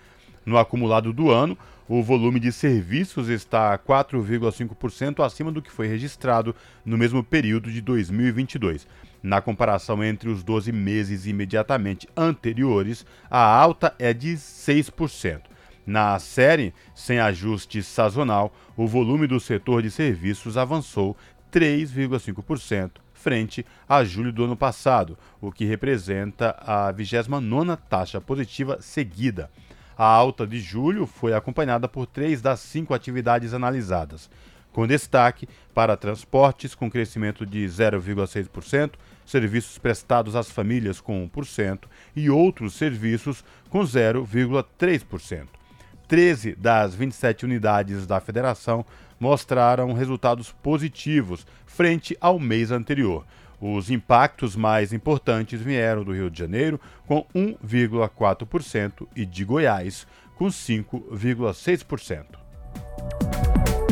[0.46, 6.56] No acumulado do ano, o volume de serviços está 4,5% acima do que foi registrado
[6.86, 8.86] no mesmo período de 2022.
[9.26, 15.42] Na comparação entre os 12 meses imediatamente anteriores, a alta é de 6%.
[15.84, 21.18] Na série, sem ajuste sazonal, o volume do setor de serviços avançou
[21.52, 29.50] 3,5% frente a julho do ano passado, o que representa a 29ª taxa positiva seguida.
[29.98, 34.30] A alta de julho foi acompanhada por três das cinco atividades analisadas,
[34.72, 38.92] com destaque para transportes, com crescimento de 0,6%,
[39.26, 41.82] serviços prestados às famílias com 1%
[42.16, 45.48] e outros serviços com 0,3%.
[46.08, 48.86] 13 das 27 unidades da federação
[49.20, 53.26] mostraram resultados positivos frente ao mês anterior.
[53.60, 60.06] Os impactos mais importantes vieram do Rio de Janeiro, com 1,4%, e de Goiás,
[60.38, 63.25] com 5,6%.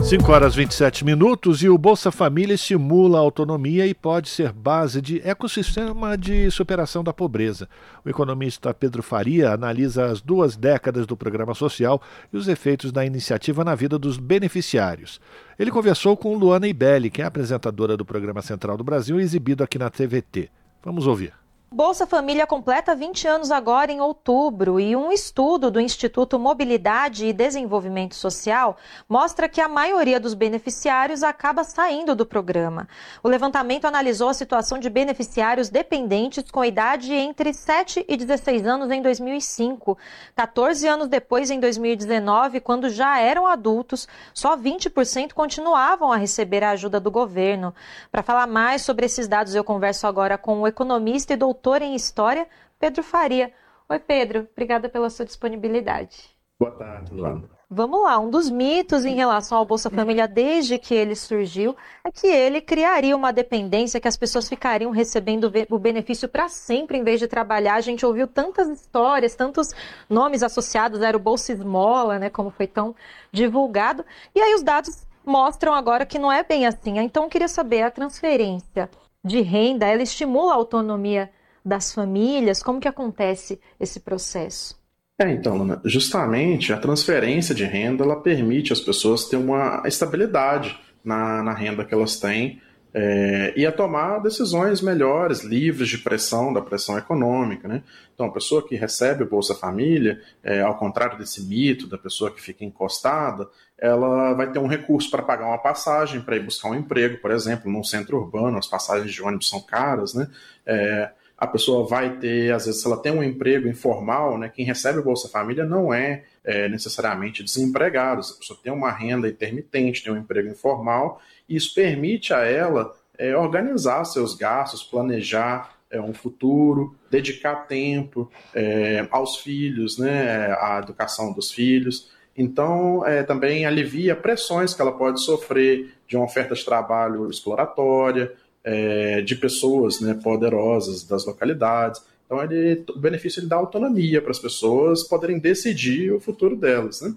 [0.03, 5.01] 5 horas 27 minutos e o Bolsa Família estimula a autonomia e pode ser base
[5.01, 7.69] de ecossistema de superação da pobreza.
[8.03, 12.01] O economista Pedro Faria analisa as duas décadas do programa social
[12.33, 15.21] e os efeitos da iniciativa na vida dos beneficiários.
[15.57, 19.79] Ele conversou com Luana Ibelli, que é apresentadora do programa Central do Brasil, exibido aqui
[19.79, 20.49] na TVT.
[20.83, 21.42] Vamos ouvir.
[21.73, 27.33] Bolsa Família completa 20 anos agora em outubro e um estudo do Instituto Mobilidade e
[27.33, 28.77] Desenvolvimento Social
[29.09, 32.87] mostra que a maioria dos beneficiários acaba saindo do programa.
[33.23, 38.91] O levantamento analisou a situação de beneficiários dependentes com idade entre 7 e 16 anos
[38.91, 39.97] em 2005.
[40.35, 46.69] 14 anos depois, em 2019, quando já eram adultos, só 20% continuavam a receber a
[46.69, 47.73] ajuda do governo.
[48.11, 51.81] Para falar mais sobre esses dados, eu converso agora com o economista e doutor doutor
[51.81, 52.45] em História,
[52.77, 53.49] Pedro Faria.
[53.87, 56.29] Oi, Pedro, obrigada pela sua disponibilidade.
[56.59, 57.49] Boa tarde, Luana.
[57.69, 61.73] Vamos lá, um dos mitos em relação ao Bolsa Família desde que ele surgiu
[62.03, 66.97] é que ele criaria uma dependência que as pessoas ficariam recebendo o benefício para sempre
[66.97, 67.75] em vez de trabalhar.
[67.75, 69.69] A gente ouviu tantas histórias, tantos
[70.09, 72.93] nomes associados, era o Bolsa Esmola, né, como foi tão
[73.31, 74.05] divulgado.
[74.35, 76.99] E aí os dados mostram agora que não é bem assim.
[76.99, 78.89] Então eu queria saber a transferência
[79.23, 81.31] de renda, ela estimula a autonomia
[81.63, 82.61] das famílias?
[82.61, 84.81] Como que acontece esse processo?
[85.19, 91.43] É, então, justamente a transferência de renda ela permite às pessoas ter uma estabilidade na,
[91.43, 92.59] na renda que elas têm
[92.93, 97.67] é, e a tomar decisões melhores, livres de pressão, da pressão econômica.
[97.67, 97.81] Né?
[98.13, 102.29] Então, a pessoa que recebe o Bolsa Família, é, ao contrário desse mito da pessoa
[102.29, 103.49] que fica encostada,
[103.79, 107.31] ela vai ter um recurso para pagar uma passagem para ir buscar um emprego, por
[107.31, 110.27] exemplo, num centro urbano, as passagens de ônibus são caras, né?
[110.65, 114.65] É, a pessoa vai ter, às vezes, se ela tem um emprego informal, né, quem
[114.65, 120.03] recebe o Bolsa Família não é, é necessariamente desempregado, a pessoa tem uma renda intermitente,
[120.03, 126.01] tem um emprego informal, e isso permite a ela é, organizar seus gastos, planejar é,
[126.01, 132.11] um futuro, dedicar tempo é, aos filhos, né, à educação dos filhos.
[132.35, 138.33] Então, é, também alivia pressões que ela pode sofrer de uma oferta de trabalho exploratória,
[138.63, 142.01] é, de pessoas né, poderosas das localidades.
[142.25, 147.01] Então, ele, o benefício ele dá autonomia para as pessoas poderem decidir o futuro delas.
[147.01, 147.13] Né?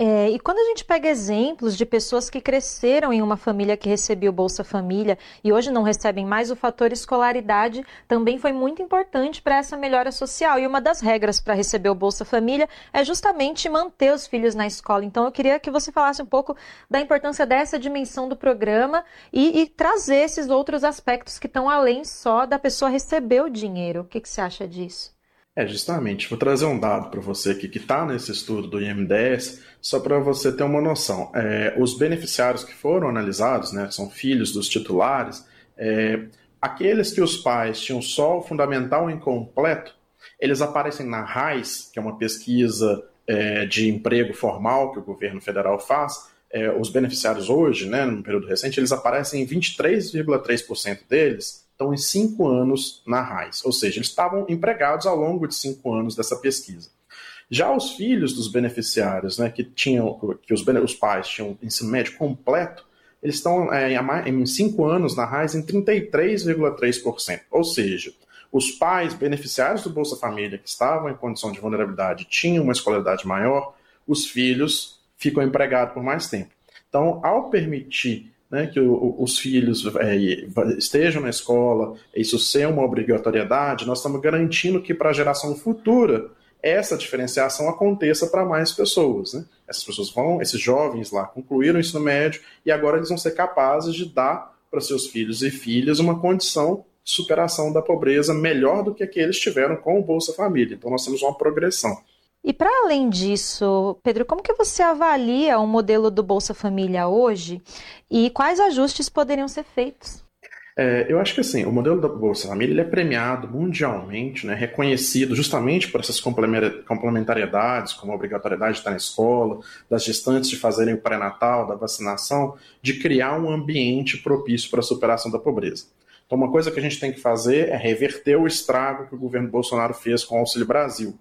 [0.00, 3.88] É, e quando a gente pega exemplos de pessoas que cresceram em uma família que
[3.88, 9.42] recebeu Bolsa Família e hoje não recebem mais, o fator escolaridade também foi muito importante
[9.42, 10.56] para essa melhora social.
[10.56, 14.68] E uma das regras para receber o Bolsa Família é justamente manter os filhos na
[14.68, 15.04] escola.
[15.04, 16.56] Então eu queria que você falasse um pouco
[16.88, 22.04] da importância dessa dimensão do programa e, e trazer esses outros aspectos que estão além
[22.04, 24.02] só da pessoa receber o dinheiro.
[24.02, 25.17] O que, que você acha disso?
[25.58, 26.28] É, justamente.
[26.28, 30.20] Vou trazer um dado para você aqui que está nesse estudo do IMDS, só para
[30.20, 31.32] você ter uma noção.
[31.34, 35.44] É, os beneficiários que foram analisados, né, são filhos dos titulares,
[35.76, 36.26] é,
[36.62, 39.96] aqueles que os pais tinham só o fundamental incompleto,
[40.38, 45.40] eles aparecem na RAIS, que é uma pesquisa é, de emprego formal que o governo
[45.40, 46.30] federal faz.
[46.52, 51.96] É, os beneficiários hoje, né, no período recente, eles aparecem em 23,3% deles estão em
[51.96, 56.34] cinco anos na RAIS, ou seja, eles estavam empregados ao longo de cinco anos dessa
[56.34, 56.90] pesquisa.
[57.48, 62.16] Já os filhos dos beneficiários, né, que tinham, que os, os pais tinham ensino médio
[62.16, 62.84] completo,
[63.22, 63.94] eles estão é,
[64.28, 67.40] em cinco anos na RAIS em 33,3%.
[67.50, 68.12] Ou seja,
[68.50, 73.26] os pais beneficiários do Bolsa Família que estavam em condição de vulnerabilidade tinham uma escolaridade
[73.26, 73.74] maior,
[74.06, 76.50] os filhos ficam empregados por mais tempo.
[76.88, 80.16] Então, ao permitir né, que o, os filhos é,
[80.76, 86.30] estejam na escola, isso ser uma obrigatoriedade, nós estamos garantindo que para a geração futura
[86.62, 89.34] essa diferenciação aconteça para mais pessoas.
[89.34, 89.44] Né?
[89.66, 93.32] Essas pessoas vão, esses jovens lá, concluíram o ensino médio e agora eles vão ser
[93.32, 98.82] capazes de dar para seus filhos e filhas uma condição de superação da pobreza melhor
[98.82, 100.74] do que aqueles tiveram com o Bolsa Família.
[100.74, 101.96] Então nós temos uma progressão.
[102.44, 107.60] E para além disso, Pedro, como que você avalia o modelo do Bolsa Família hoje
[108.10, 110.24] e quais ajustes poderiam ser feitos?
[110.80, 115.34] É, eu acho que assim, o modelo da Bolsa Família é premiado mundialmente, né, reconhecido
[115.34, 119.58] justamente por essas complementariedades, como a obrigatoriedade de estar na escola,
[119.90, 124.84] das gestantes de fazerem o pré-natal, da vacinação, de criar um ambiente propício para a
[124.84, 125.86] superação da pobreza.
[126.24, 129.18] Então, uma coisa que a gente tem que fazer é reverter o estrago que o
[129.18, 131.18] governo Bolsonaro fez com o Auxílio Brasil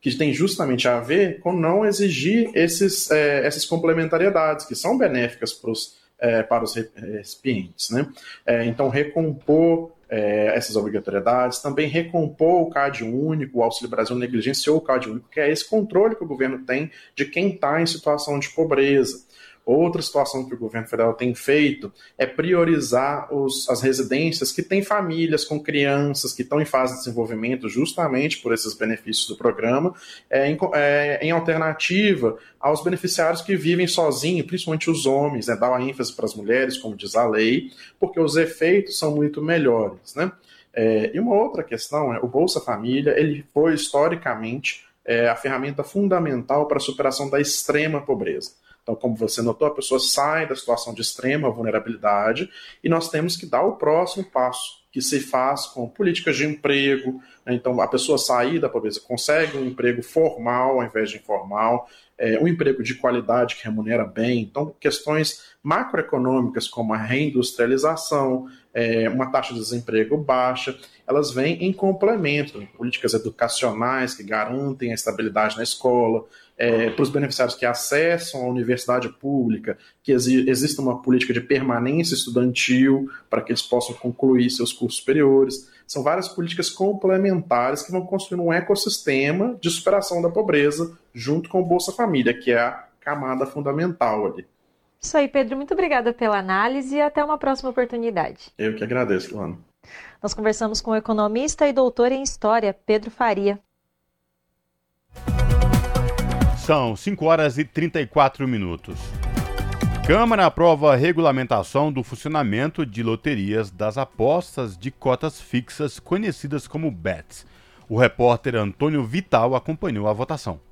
[0.00, 5.52] que tem justamente a ver com não exigir esses, é, essas complementariedades, que são benéficas
[5.52, 7.90] pros, é, para os recipientes.
[7.90, 8.06] Né?
[8.44, 14.76] É, então, recompor é, essas obrigatoriedades, também recompor o CAD único, o Auxílio Brasil negligenciou
[14.76, 17.86] o CAD único, que é esse controle que o governo tem de quem está em
[17.86, 19.25] situação de pobreza.
[19.66, 24.80] Outra situação que o governo federal tem feito é priorizar os, as residências que têm
[24.80, 29.92] famílias com crianças que estão em fase de desenvolvimento, justamente por esses benefícios do programa,
[30.30, 35.70] é, em, é, em, alternativa aos beneficiários que vivem sozinhos, principalmente os homens, né, dar
[35.70, 40.14] uma ênfase para as mulheres, como diz a lei, porque os efeitos são muito melhores.
[40.14, 40.30] Né?
[40.72, 45.82] É, e uma outra questão é o Bolsa Família, ele foi historicamente é, a ferramenta
[45.82, 48.52] fundamental para a superação da extrema pobreza.
[48.86, 52.48] Então, como você notou, a pessoa sai da situação de extrema vulnerabilidade
[52.84, 57.20] e nós temos que dar o próximo passo, que se faz com políticas de emprego.
[57.44, 57.54] Né?
[57.54, 62.38] Então, a pessoa sair da pobreza, consegue um emprego formal ao invés de informal, é,
[62.38, 64.42] um emprego de qualidade que remunera bem.
[64.42, 68.46] Então, questões macroeconômicas como a reindustrialização,
[68.76, 72.62] é, uma taxa de desemprego baixa, elas vêm em complemento.
[72.76, 76.26] Políticas educacionais que garantem a estabilidade na escola,
[76.58, 81.40] é, para os beneficiários que acessam a universidade pública, que exi exista uma política de
[81.40, 85.70] permanência estudantil para que eles possam concluir seus cursos superiores.
[85.86, 91.62] São várias políticas complementares que vão construir um ecossistema de superação da pobreza junto com
[91.62, 94.44] o Bolsa Família, que é a camada fundamental ali.
[95.06, 95.56] Isso aí, Pedro.
[95.56, 98.50] Muito obrigada pela análise e até uma próxima oportunidade.
[98.58, 99.56] Eu que agradeço, Luana.
[100.20, 103.56] Nós conversamos com o economista e doutor em História, Pedro Faria.
[106.58, 108.98] São 5 horas e 34 minutos.
[110.04, 116.90] Câmara aprova a regulamentação do funcionamento de loterias das apostas de cotas fixas, conhecidas como
[116.90, 117.46] BETs.
[117.88, 120.65] O repórter Antônio Vital acompanhou a votação.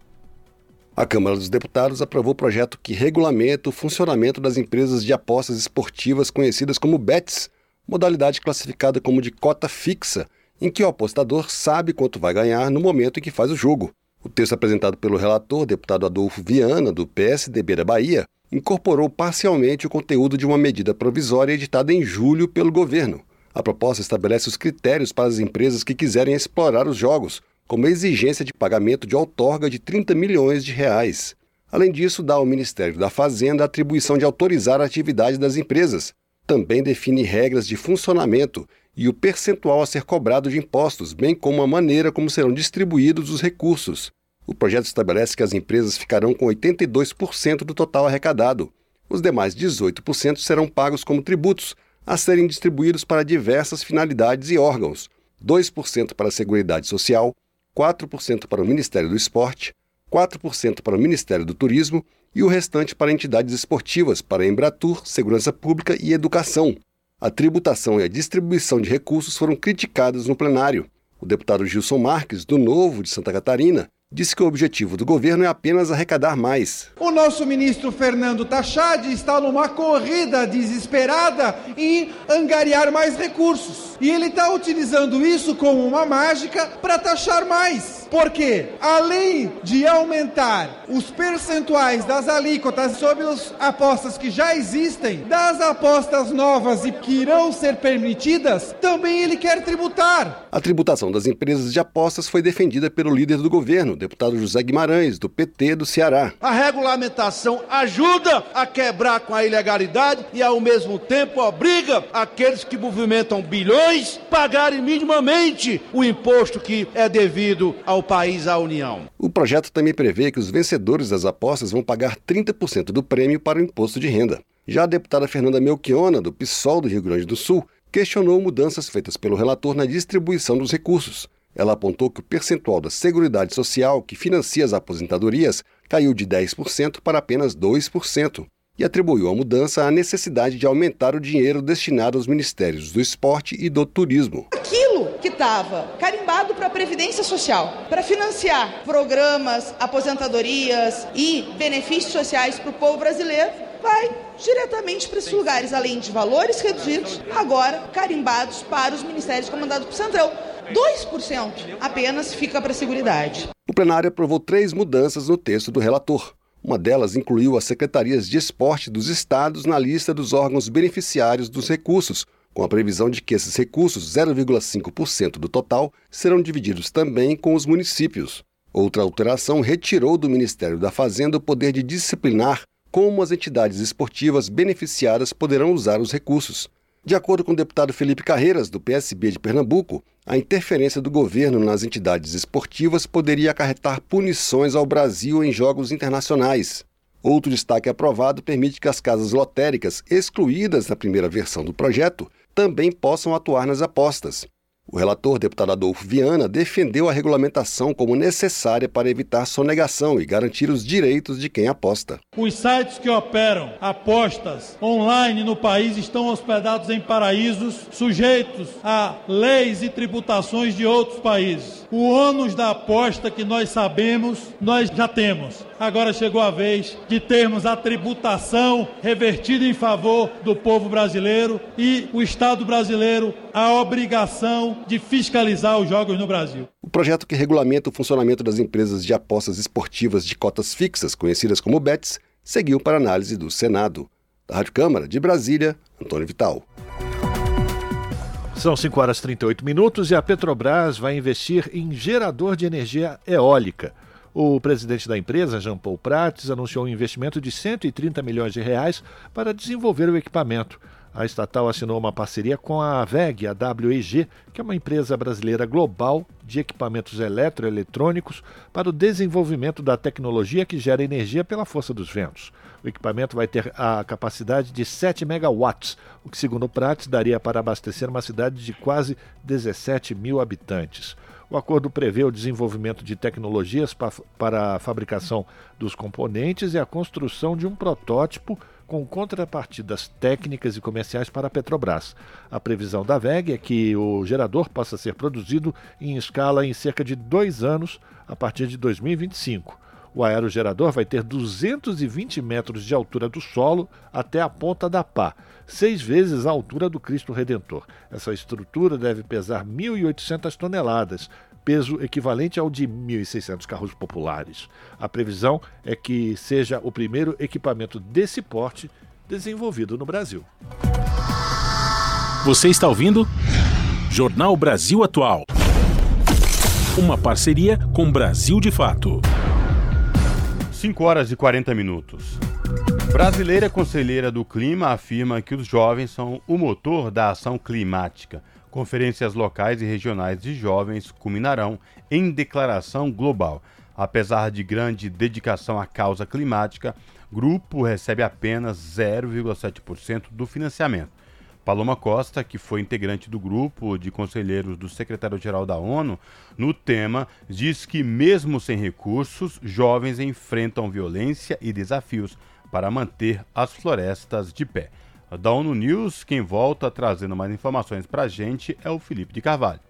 [0.97, 5.59] A Câmara dos Deputados aprovou o projeto que regulamenta o funcionamento das empresas de apostas
[5.59, 7.51] esportivas conhecidas como BETs,
[7.87, 10.29] modalidade classificada como de cota fixa,
[10.61, 13.91] em que o apostador sabe quanto vai ganhar no momento em que faz o jogo.
[14.23, 19.91] O texto apresentado pelo relator, deputado Adolfo Viana, do PSDB da Bahia, incorporou parcialmente o
[19.91, 23.21] conteúdo de uma medida provisória editada em julho pelo governo.
[23.53, 28.45] A proposta estabelece os critérios para as empresas que quiserem explorar os jogos, como exigência
[28.45, 31.35] de pagamento de outorga de 30 milhões de reais.
[31.71, 36.13] Além disso, dá ao Ministério da Fazenda a atribuição de autorizar a atividade das empresas.
[36.47, 41.63] Também define regras de funcionamento e o percentual a ser cobrado de impostos, bem como
[41.63, 44.13] a maneira como serão distribuídos os recursos.
[44.47, 48.71] O projeto estabelece que as empresas ficarão com 82% do total arrecadado.
[49.09, 51.75] Os demais 18% serão pagos como tributos,
[52.07, 55.09] a serem distribuídos para diversas finalidades e órgãos:
[55.45, 57.35] 2% para a Seguridade Social,
[57.77, 59.75] 4% para o Ministério do Esporte,
[60.11, 62.05] 4% para o Ministério do Turismo
[62.35, 66.77] e o restante para entidades esportivas, para Embratur, Segurança Pública e Educação.
[67.21, 70.87] A tributação e a distribuição de recursos foram criticadas no plenário.
[71.21, 75.43] O deputado Gilson Marques, do Novo de Santa Catarina, disse que o objetivo do governo
[75.43, 76.87] é apenas arrecadar mais.
[77.01, 83.97] O nosso ministro Fernando Tachad está numa corrida desesperada em angariar mais recursos.
[84.01, 88.07] E ele está utilizando isso como uma mágica para taxar mais.
[88.11, 95.61] Porque, além de aumentar os percentuais das alíquotas sobre as apostas que já existem, das
[95.61, 100.47] apostas novas e que irão ser permitidas, também ele quer tributar.
[100.53, 105.19] A tributação das empresas de apostas foi defendida pelo líder do governo, deputado José Guimarães,
[105.19, 106.33] do PT do Ceará.
[106.41, 112.77] A regulamentação ajuda a quebrar com a ilegalidade e, ao mesmo tempo, obriga aqueles que
[112.77, 119.09] movimentam bilhões pagarem minimamente o imposto que é devido ao país, à União.
[119.19, 123.59] O projeto também prevê que os vencedores das apostas vão pagar 30% do prêmio para
[123.59, 124.41] o imposto de renda.
[124.69, 129.17] Já a deputada Fernanda Melchiona, do PSOL do Rio Grande do Sul, questionou mudanças feitas
[129.17, 131.29] pelo relator na distribuição dos recursos.
[131.55, 137.01] Ela apontou que o percentual da Seguridade Social que financia as aposentadorias caiu de 10%
[137.03, 138.47] para apenas 2%
[138.77, 143.57] e atribuiu a mudança à necessidade de aumentar o dinheiro destinado aos ministérios do esporte
[143.59, 144.49] e do turismo.
[144.53, 152.59] Aquilo que estava carimbado para a Previdência Social, para financiar programas, aposentadorias e benefícios sociais
[152.59, 154.11] para o povo brasileiro, vai
[154.43, 159.95] diretamente para esses lugares, além de valores reduzidos, agora carimbados para os ministérios comandados por
[159.95, 160.33] Centrão.
[160.73, 163.49] 2% apenas fica para a Seguridade.
[163.69, 166.35] O plenário aprovou três mudanças no texto do relator.
[166.63, 171.69] Uma delas incluiu as secretarias de esporte dos estados na lista dos órgãos beneficiários dos
[171.69, 177.55] recursos, com a previsão de que esses recursos, 0,5% do total, serão divididos também com
[177.55, 178.43] os municípios.
[178.73, 184.49] Outra alteração retirou do Ministério da Fazenda o poder de disciplinar como as entidades esportivas
[184.49, 186.69] beneficiadas poderão usar os recursos.
[187.07, 191.59] De acordo com o deputado Felipe Carreiras, do PSB de Pernambuco, a interferência do governo
[191.59, 196.83] nas entidades esportivas poderia acarretar punições ao Brasil em jogos internacionais.
[197.23, 202.91] Outro destaque aprovado permite que as casas lotéricas, excluídas na primeira versão do projeto, também
[202.91, 204.47] possam atuar nas apostas.
[204.87, 210.69] O relator, deputado Adolfo Viana, defendeu a regulamentação como necessária para evitar sonegação e garantir
[210.69, 212.21] os direitos de quem aposta.
[212.37, 219.83] Os sites que operam apostas online no país estão hospedados em paraísos sujeitos a leis
[219.83, 221.87] e tributações de outros países.
[221.91, 225.65] O ônus da aposta que nós sabemos, nós já temos.
[225.81, 232.07] Agora chegou a vez de termos a tributação revertida em favor do povo brasileiro e
[232.13, 236.69] o Estado brasileiro a obrigação de fiscalizar os jogos no Brasil.
[236.83, 241.61] O projeto que regulamenta o funcionamento das empresas de apostas esportivas de cotas fixas, conhecidas
[241.61, 244.09] como BETs, seguiu para análise do Senado.
[244.47, 246.63] Da Rádio Câmara de Brasília, Antônio Vital.
[248.57, 253.19] São 5 horas e 38 minutos e a Petrobras vai investir em gerador de energia
[253.27, 253.93] eólica.
[254.33, 259.03] O presidente da empresa, Jean Paul Prates, anunciou um investimento de 130 milhões de reais
[259.33, 260.81] para desenvolver o equipamento.
[261.15, 265.65] A estatal assinou uma parceria com a VEG, a WEG, que é uma empresa brasileira
[265.65, 268.43] global de equipamentos eletroeletrônicos
[268.73, 272.53] para o desenvolvimento da tecnologia que gera energia pela força dos ventos.
[272.83, 277.39] O equipamento vai ter a capacidade de 7 megawatts, o que, segundo o Prates, daria
[277.39, 281.17] para abastecer uma cidade de quase 17 mil habitantes.
[281.49, 285.47] O acordo prevê o desenvolvimento de tecnologias para a fabricação
[285.79, 291.51] dos componentes e a construção de um protótipo com contrapartidas técnicas e comerciais para a
[291.51, 292.15] Petrobras.
[292.51, 297.05] A previsão da VEG é que o gerador possa ser produzido em escala em cerca
[297.05, 299.79] de dois anos, a partir de 2025.
[300.15, 305.35] O aerogerador vai ter 220 metros de altura do solo até a ponta da pá,
[305.67, 307.85] seis vezes a altura do Cristo Redentor.
[308.13, 311.29] Essa estrutura deve pesar 1.800 toneladas,
[311.65, 314.69] peso equivalente ao de 1.600 carros populares.
[314.99, 318.91] A previsão é que seja o primeiro equipamento desse porte
[319.29, 320.45] desenvolvido no Brasil.
[322.45, 323.27] Você está ouvindo?
[324.11, 325.45] Jornal Brasil Atual.
[326.99, 329.21] Uma parceria com Brasil de Fato.
[330.71, 332.39] 5 horas e 40 minutos.
[333.11, 338.43] Brasileira Conselheira do Clima afirma que os jovens são o motor da ação climática.
[338.75, 341.79] Conferências locais e regionais de jovens culminarão
[342.11, 343.63] em declaração global.
[343.97, 346.93] Apesar de grande dedicação à causa climática,
[347.33, 351.11] grupo recebe apenas 0,7% do financiamento.
[351.65, 356.19] Paloma Costa, que foi integrante do grupo de conselheiros do secretário-geral da ONU,
[356.59, 362.37] no tema, diz que, mesmo sem recursos, jovens enfrentam violência e desafios
[362.73, 364.91] para manter as florestas de pé.
[365.39, 369.41] Da ONU News, quem volta trazendo mais informações para a gente é o Felipe de
[369.41, 369.81] Carvalho.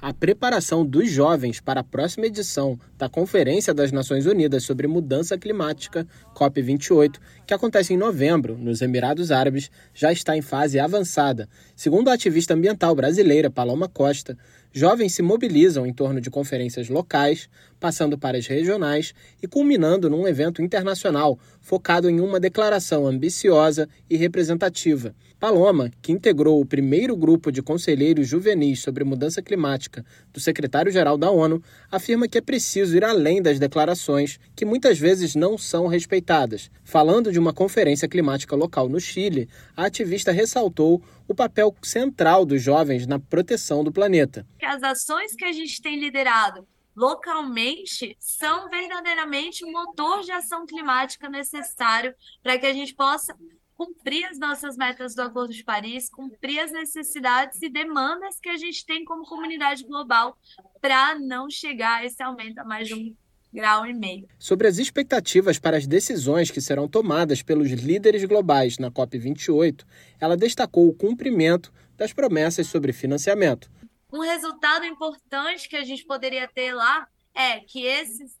[0.00, 5.38] A preparação dos jovens para a próxima edição da Conferência das Nações Unidas sobre Mudança
[5.38, 11.48] Climática, COP28, que acontece em novembro, nos Emirados Árabes, já está em fase avançada.
[11.74, 14.36] Segundo a ativista ambiental brasileira Paloma Costa,
[14.72, 17.48] jovens se mobilizam em torno de conferências locais,
[17.78, 24.16] passando para as regionais e culminando num evento internacional focado em uma declaração ambiciosa e
[24.16, 25.14] representativa.
[25.40, 31.30] Paloma, que integrou o primeiro grupo de conselheiros juvenis sobre mudança climática do secretário-geral da
[31.30, 36.70] ONU, afirma que é preciso ir além das declarações, que muitas vezes não são respeitadas.
[36.82, 42.62] Falando de uma conferência climática local no Chile, a ativista ressaltou o papel central dos
[42.62, 44.46] jovens na proteção do planeta.
[44.62, 46.66] As ações que a gente tem liderado
[46.96, 53.36] localmente são verdadeiramente o motor de ação climática necessário para que a gente possa
[53.76, 58.56] cumprir as nossas metas do Acordo de Paris, cumprir as necessidades e demandas que a
[58.56, 60.38] gente tem como comunidade global
[60.80, 63.14] para não chegar a esse aumento a mais de um
[63.52, 64.26] grau e meio.
[64.38, 69.84] Sobre as expectativas para as decisões que serão tomadas pelos líderes globais na COP28,
[70.20, 73.70] ela destacou o cumprimento das promessas sobre financiamento.
[74.14, 77.04] Um resultado importante que a gente poderia ter lá
[77.34, 78.38] é que esses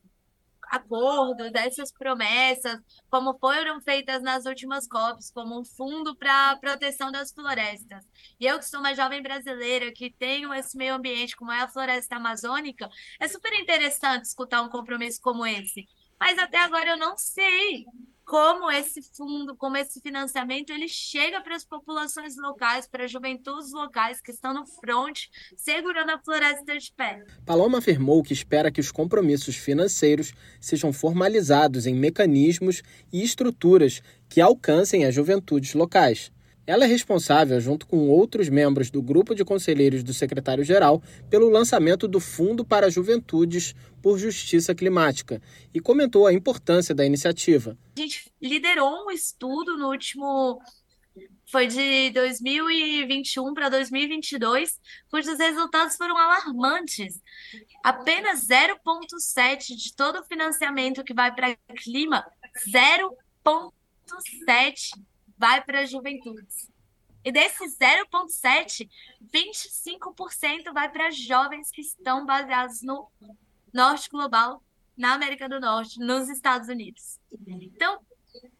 [0.70, 7.10] acordos, essas promessas, como foram feitas nas últimas COPs, como um fundo para a proteção
[7.10, 8.06] das florestas.
[8.38, 11.68] E eu, que sou uma jovem brasileira, que tenho esse meio ambiente, como é a
[11.68, 15.88] floresta amazônica, é super interessante escutar um compromisso como esse.
[16.20, 17.84] Mas até agora eu não sei
[18.24, 23.72] como esse fundo, como esse financiamento, ele chega para as populações locais, para as juventudes
[23.72, 27.22] locais que estão no front, segurando a floresta de pé.
[27.44, 34.40] Paloma afirmou que espera que os compromissos financeiros sejam formalizados em mecanismos e estruturas que
[34.40, 36.33] alcancem as juventudes locais.
[36.66, 42.08] Ela é responsável, junto com outros membros do grupo de conselheiros do secretário-geral, pelo lançamento
[42.08, 45.42] do Fundo para Juventudes por Justiça Climática
[45.74, 47.76] e comentou a importância da iniciativa.
[47.96, 50.58] A gente liderou um estudo no último.
[51.46, 57.20] Foi de 2021 para 2022, cujos resultados foram alarmantes.
[57.84, 62.24] Apenas 0,7% de todo o financiamento que vai para clima,
[62.74, 65.04] 0,7%
[65.36, 66.70] vai para as juventudes.
[67.24, 68.88] E desse 0,7%,
[69.22, 73.10] 25% vai para jovens que estão baseados no
[73.72, 74.62] norte global,
[74.96, 77.18] na América do Norte, nos Estados Unidos.
[77.46, 77.98] Então,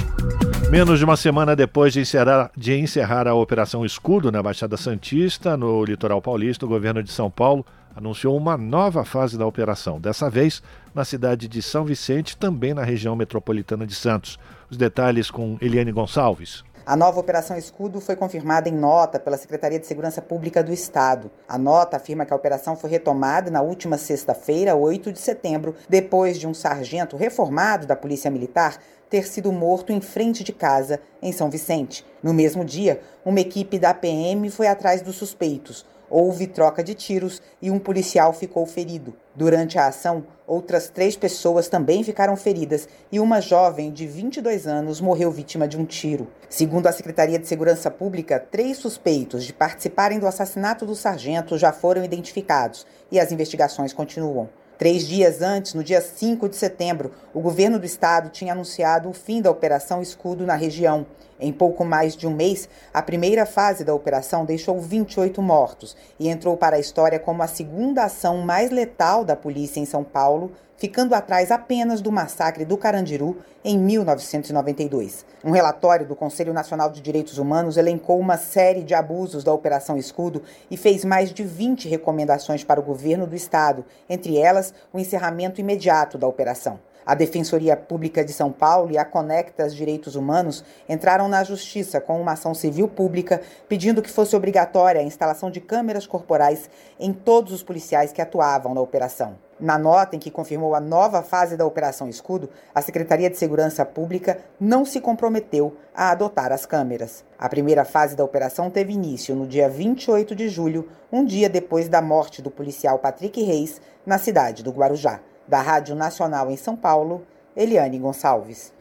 [0.74, 5.56] Menos de uma semana depois de encerrar, de encerrar a Operação Escudo na Baixada Santista,
[5.56, 7.64] no litoral paulista, o governo de São Paulo
[7.96, 12.84] anunciou uma nova fase da operação, dessa vez na cidade de São Vicente, também na
[12.84, 14.40] região metropolitana de Santos.
[14.68, 16.64] Os detalhes com Eliane Gonçalves.
[16.86, 21.32] A nova Operação Escudo foi confirmada em nota pela Secretaria de Segurança Pública do Estado.
[21.48, 26.38] A nota afirma que a operação foi retomada na última sexta-feira, 8 de setembro, depois
[26.38, 28.78] de um sargento reformado da Polícia Militar
[29.14, 32.04] ter sido morto em frente de casa, em São Vicente.
[32.24, 35.86] No mesmo dia, uma equipe da PM foi atrás dos suspeitos.
[36.10, 39.14] Houve troca de tiros e um policial ficou ferido.
[39.36, 45.00] Durante a ação, outras três pessoas também ficaram feridas e uma jovem de 22 anos
[45.00, 46.28] morreu vítima de um tiro.
[46.50, 51.72] Segundo a Secretaria de Segurança Pública, três suspeitos de participarem do assassinato do sargento já
[51.72, 54.50] foram identificados e as investigações continuam.
[54.78, 59.14] Três dias antes, no dia 5 de setembro, o governo do estado tinha anunciado o
[59.14, 61.06] fim da Operação Escudo na região.
[61.40, 66.30] Em pouco mais de um mês, a primeira fase da operação deixou 28 mortos e
[66.30, 70.52] entrou para a história como a segunda ação mais letal da polícia em São Paulo
[70.84, 75.26] ficando atrás apenas do massacre do Carandiru em 1992.
[75.42, 79.98] Um relatório do Conselho Nacional de Direitos Humanos elencou uma série de abusos da Operação
[79.98, 85.00] Escudo e fez mais de 20 recomendações para o governo do estado, entre elas o
[85.00, 86.78] encerramento imediato da operação.
[87.06, 92.22] A Defensoria Pública de São Paulo e a Conectas Direitos Humanos entraram na justiça com
[92.22, 97.52] uma ação civil pública pedindo que fosse obrigatória a instalação de câmeras corporais em todos
[97.52, 99.36] os policiais que atuavam na operação.
[99.60, 103.86] Na nota em que confirmou a nova fase da Operação Escudo, a Secretaria de Segurança
[103.86, 107.24] Pública não se comprometeu a adotar as câmeras.
[107.38, 111.88] A primeira fase da operação teve início no dia 28 de julho, um dia depois
[111.88, 115.22] da morte do policial Patrick Reis, na cidade do Guarujá.
[115.48, 117.26] Da Rádio Nacional em São Paulo,
[117.56, 118.74] Eliane Gonçalves.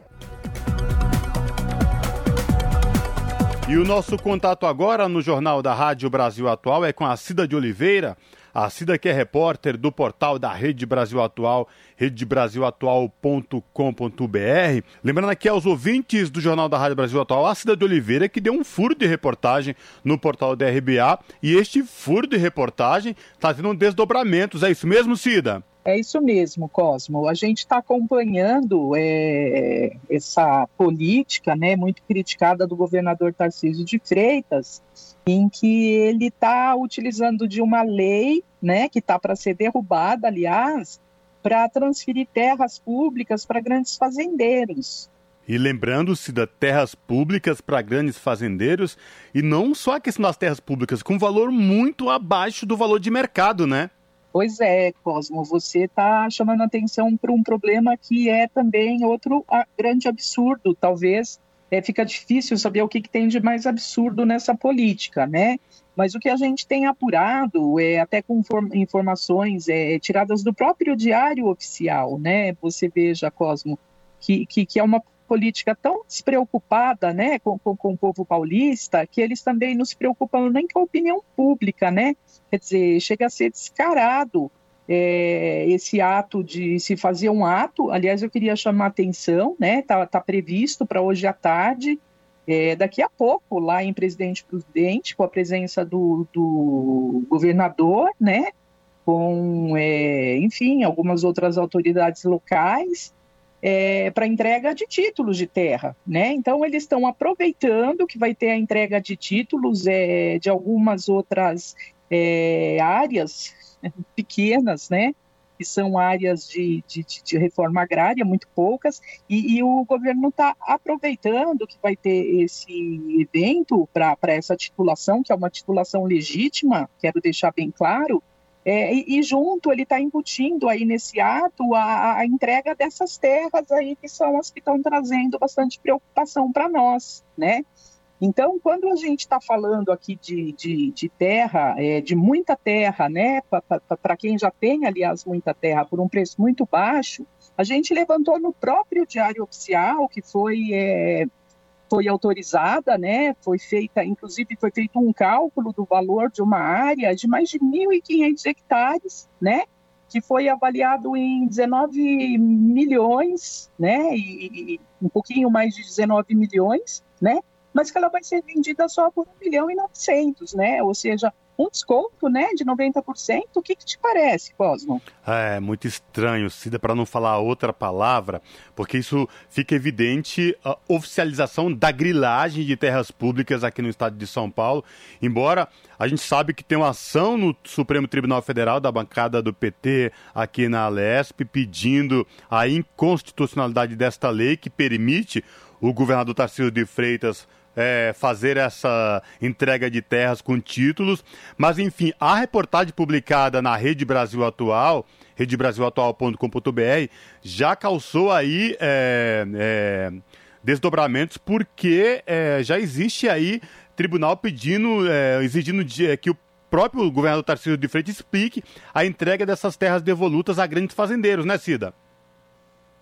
[3.67, 7.47] E o nosso contato agora no Jornal da Rádio Brasil Atual é com a Cida
[7.47, 8.17] de Oliveira.
[8.53, 14.85] A Cida que é repórter do portal da Rede Brasil Atual, redebrasilatual.com.br.
[15.03, 18.41] Lembrando aqui aos ouvintes do Jornal da Rádio Brasil Atual, a Cida de Oliveira que
[18.41, 23.53] deu um furo de reportagem no portal da RBA e este furo de reportagem está
[23.53, 24.61] tendo desdobramentos.
[24.61, 25.63] É isso mesmo, Cida?
[25.85, 27.27] É isso mesmo, Cosmo.
[27.27, 34.81] A gente está acompanhando é, essa política né, muito criticada do governador Tarcísio de Freitas,
[35.25, 41.01] em que ele está utilizando de uma lei né, que está para ser derrubada, aliás,
[41.41, 45.09] para transferir terras públicas para grandes fazendeiros.
[45.45, 48.97] E lembrando-se das terras públicas para grandes fazendeiros,
[49.35, 53.11] e não só a questão das terras públicas, com valor muito abaixo do valor de
[53.11, 53.89] mercado, né?
[54.33, 59.45] Pois é, Cosmo, você está chamando atenção para um problema que é também outro
[59.77, 60.73] grande absurdo.
[60.73, 65.59] Talvez é, fica difícil saber o que, que tem de mais absurdo nessa política, né?
[65.95, 68.41] Mas o que a gente tem apurado, é, até com
[68.73, 72.53] informações é, tiradas do próprio diário oficial, né?
[72.59, 73.77] Você veja, Cosmo,
[74.19, 79.05] que, que, que é uma política tão despreocupada né, com, com, com, o povo paulista
[79.07, 82.15] que eles também não se preocupam nem com a opinião pública, né?
[82.49, 84.51] Quer dizer, chega a ser descarado
[84.87, 87.89] é, esse ato de se fazer um ato.
[87.89, 89.79] Aliás, eu queria chamar a atenção, né?
[89.79, 91.99] Está tá previsto para hoje à tarde,
[92.45, 98.49] é, daqui a pouco, lá em Presidente Prudente, com a presença do, do governador, né?
[99.05, 103.13] Com, é, enfim, algumas outras autoridades locais
[103.65, 106.33] é, para entrega de títulos de terra, né?
[106.33, 111.73] Então eles estão aproveitando que vai ter a entrega de títulos é, de algumas outras
[112.11, 113.55] é, áreas
[114.13, 115.15] pequenas, né?
[115.57, 120.57] Que são áreas de, de, de reforma agrária, muito poucas, e, e o governo está
[120.59, 127.21] aproveitando que vai ter esse evento para essa titulação, que é uma titulação legítima, quero
[127.21, 128.21] deixar bem claro,
[128.65, 133.69] é, e, e, junto ele está embutindo aí nesse ato a, a, entrega dessas terras
[133.71, 137.63] aí que são as que estão trazendo bastante preocupação para nós, né?
[138.21, 143.09] Então, quando a gente está falando aqui de, de, de terra, é, de muita terra,
[143.09, 143.41] né,
[144.01, 148.39] para quem já tem, aliás, muita terra por um preço muito baixo, a gente levantou
[148.39, 151.25] no próprio Diário Oficial, que foi é,
[151.93, 153.35] foi autorizada, né?
[153.41, 157.59] Foi feita, inclusive, foi feito um cálculo do valor de uma área de mais de
[157.59, 159.61] 1.500 hectares, né?
[160.09, 164.09] Que foi avaliado em 19 milhões, né?
[164.15, 167.39] E, e um pouquinho mais de 19 milhões, né?
[167.71, 170.81] Mas que ela vai ser vendida só por 1 milhão e 900, né?
[170.81, 173.43] Ou seja, um desconto né, de 90%.
[173.55, 175.01] O que, que te parece, Cosmo?
[175.25, 178.41] É muito estranho, Cida, para não falar outra palavra,
[178.75, 184.27] porque isso fica evidente a oficialização da grilagem de terras públicas aqui no estado de
[184.27, 184.83] São Paulo.
[185.21, 189.53] Embora a gente sabe que tem uma ação no Supremo Tribunal Federal da bancada do
[189.53, 195.43] PT aqui na Alesp pedindo a inconstitucionalidade desta lei que permite
[195.79, 201.23] o governador Tarcísio de Freitas é, fazer essa entrega de terras com títulos.
[201.57, 205.05] Mas, enfim, a reportagem publicada na Rede Brasil Atual,
[205.35, 207.09] redebrasilatual.com.br,
[207.41, 210.11] já calçou aí é, é,
[210.63, 213.61] desdobramentos, porque é, já existe aí
[213.95, 216.37] tribunal pedindo, é, exigindo é, que o
[216.69, 218.63] próprio governador Tarcísio de Freitas explique
[218.93, 221.93] a entrega dessas terras devolutas a grandes fazendeiros, né, Cida?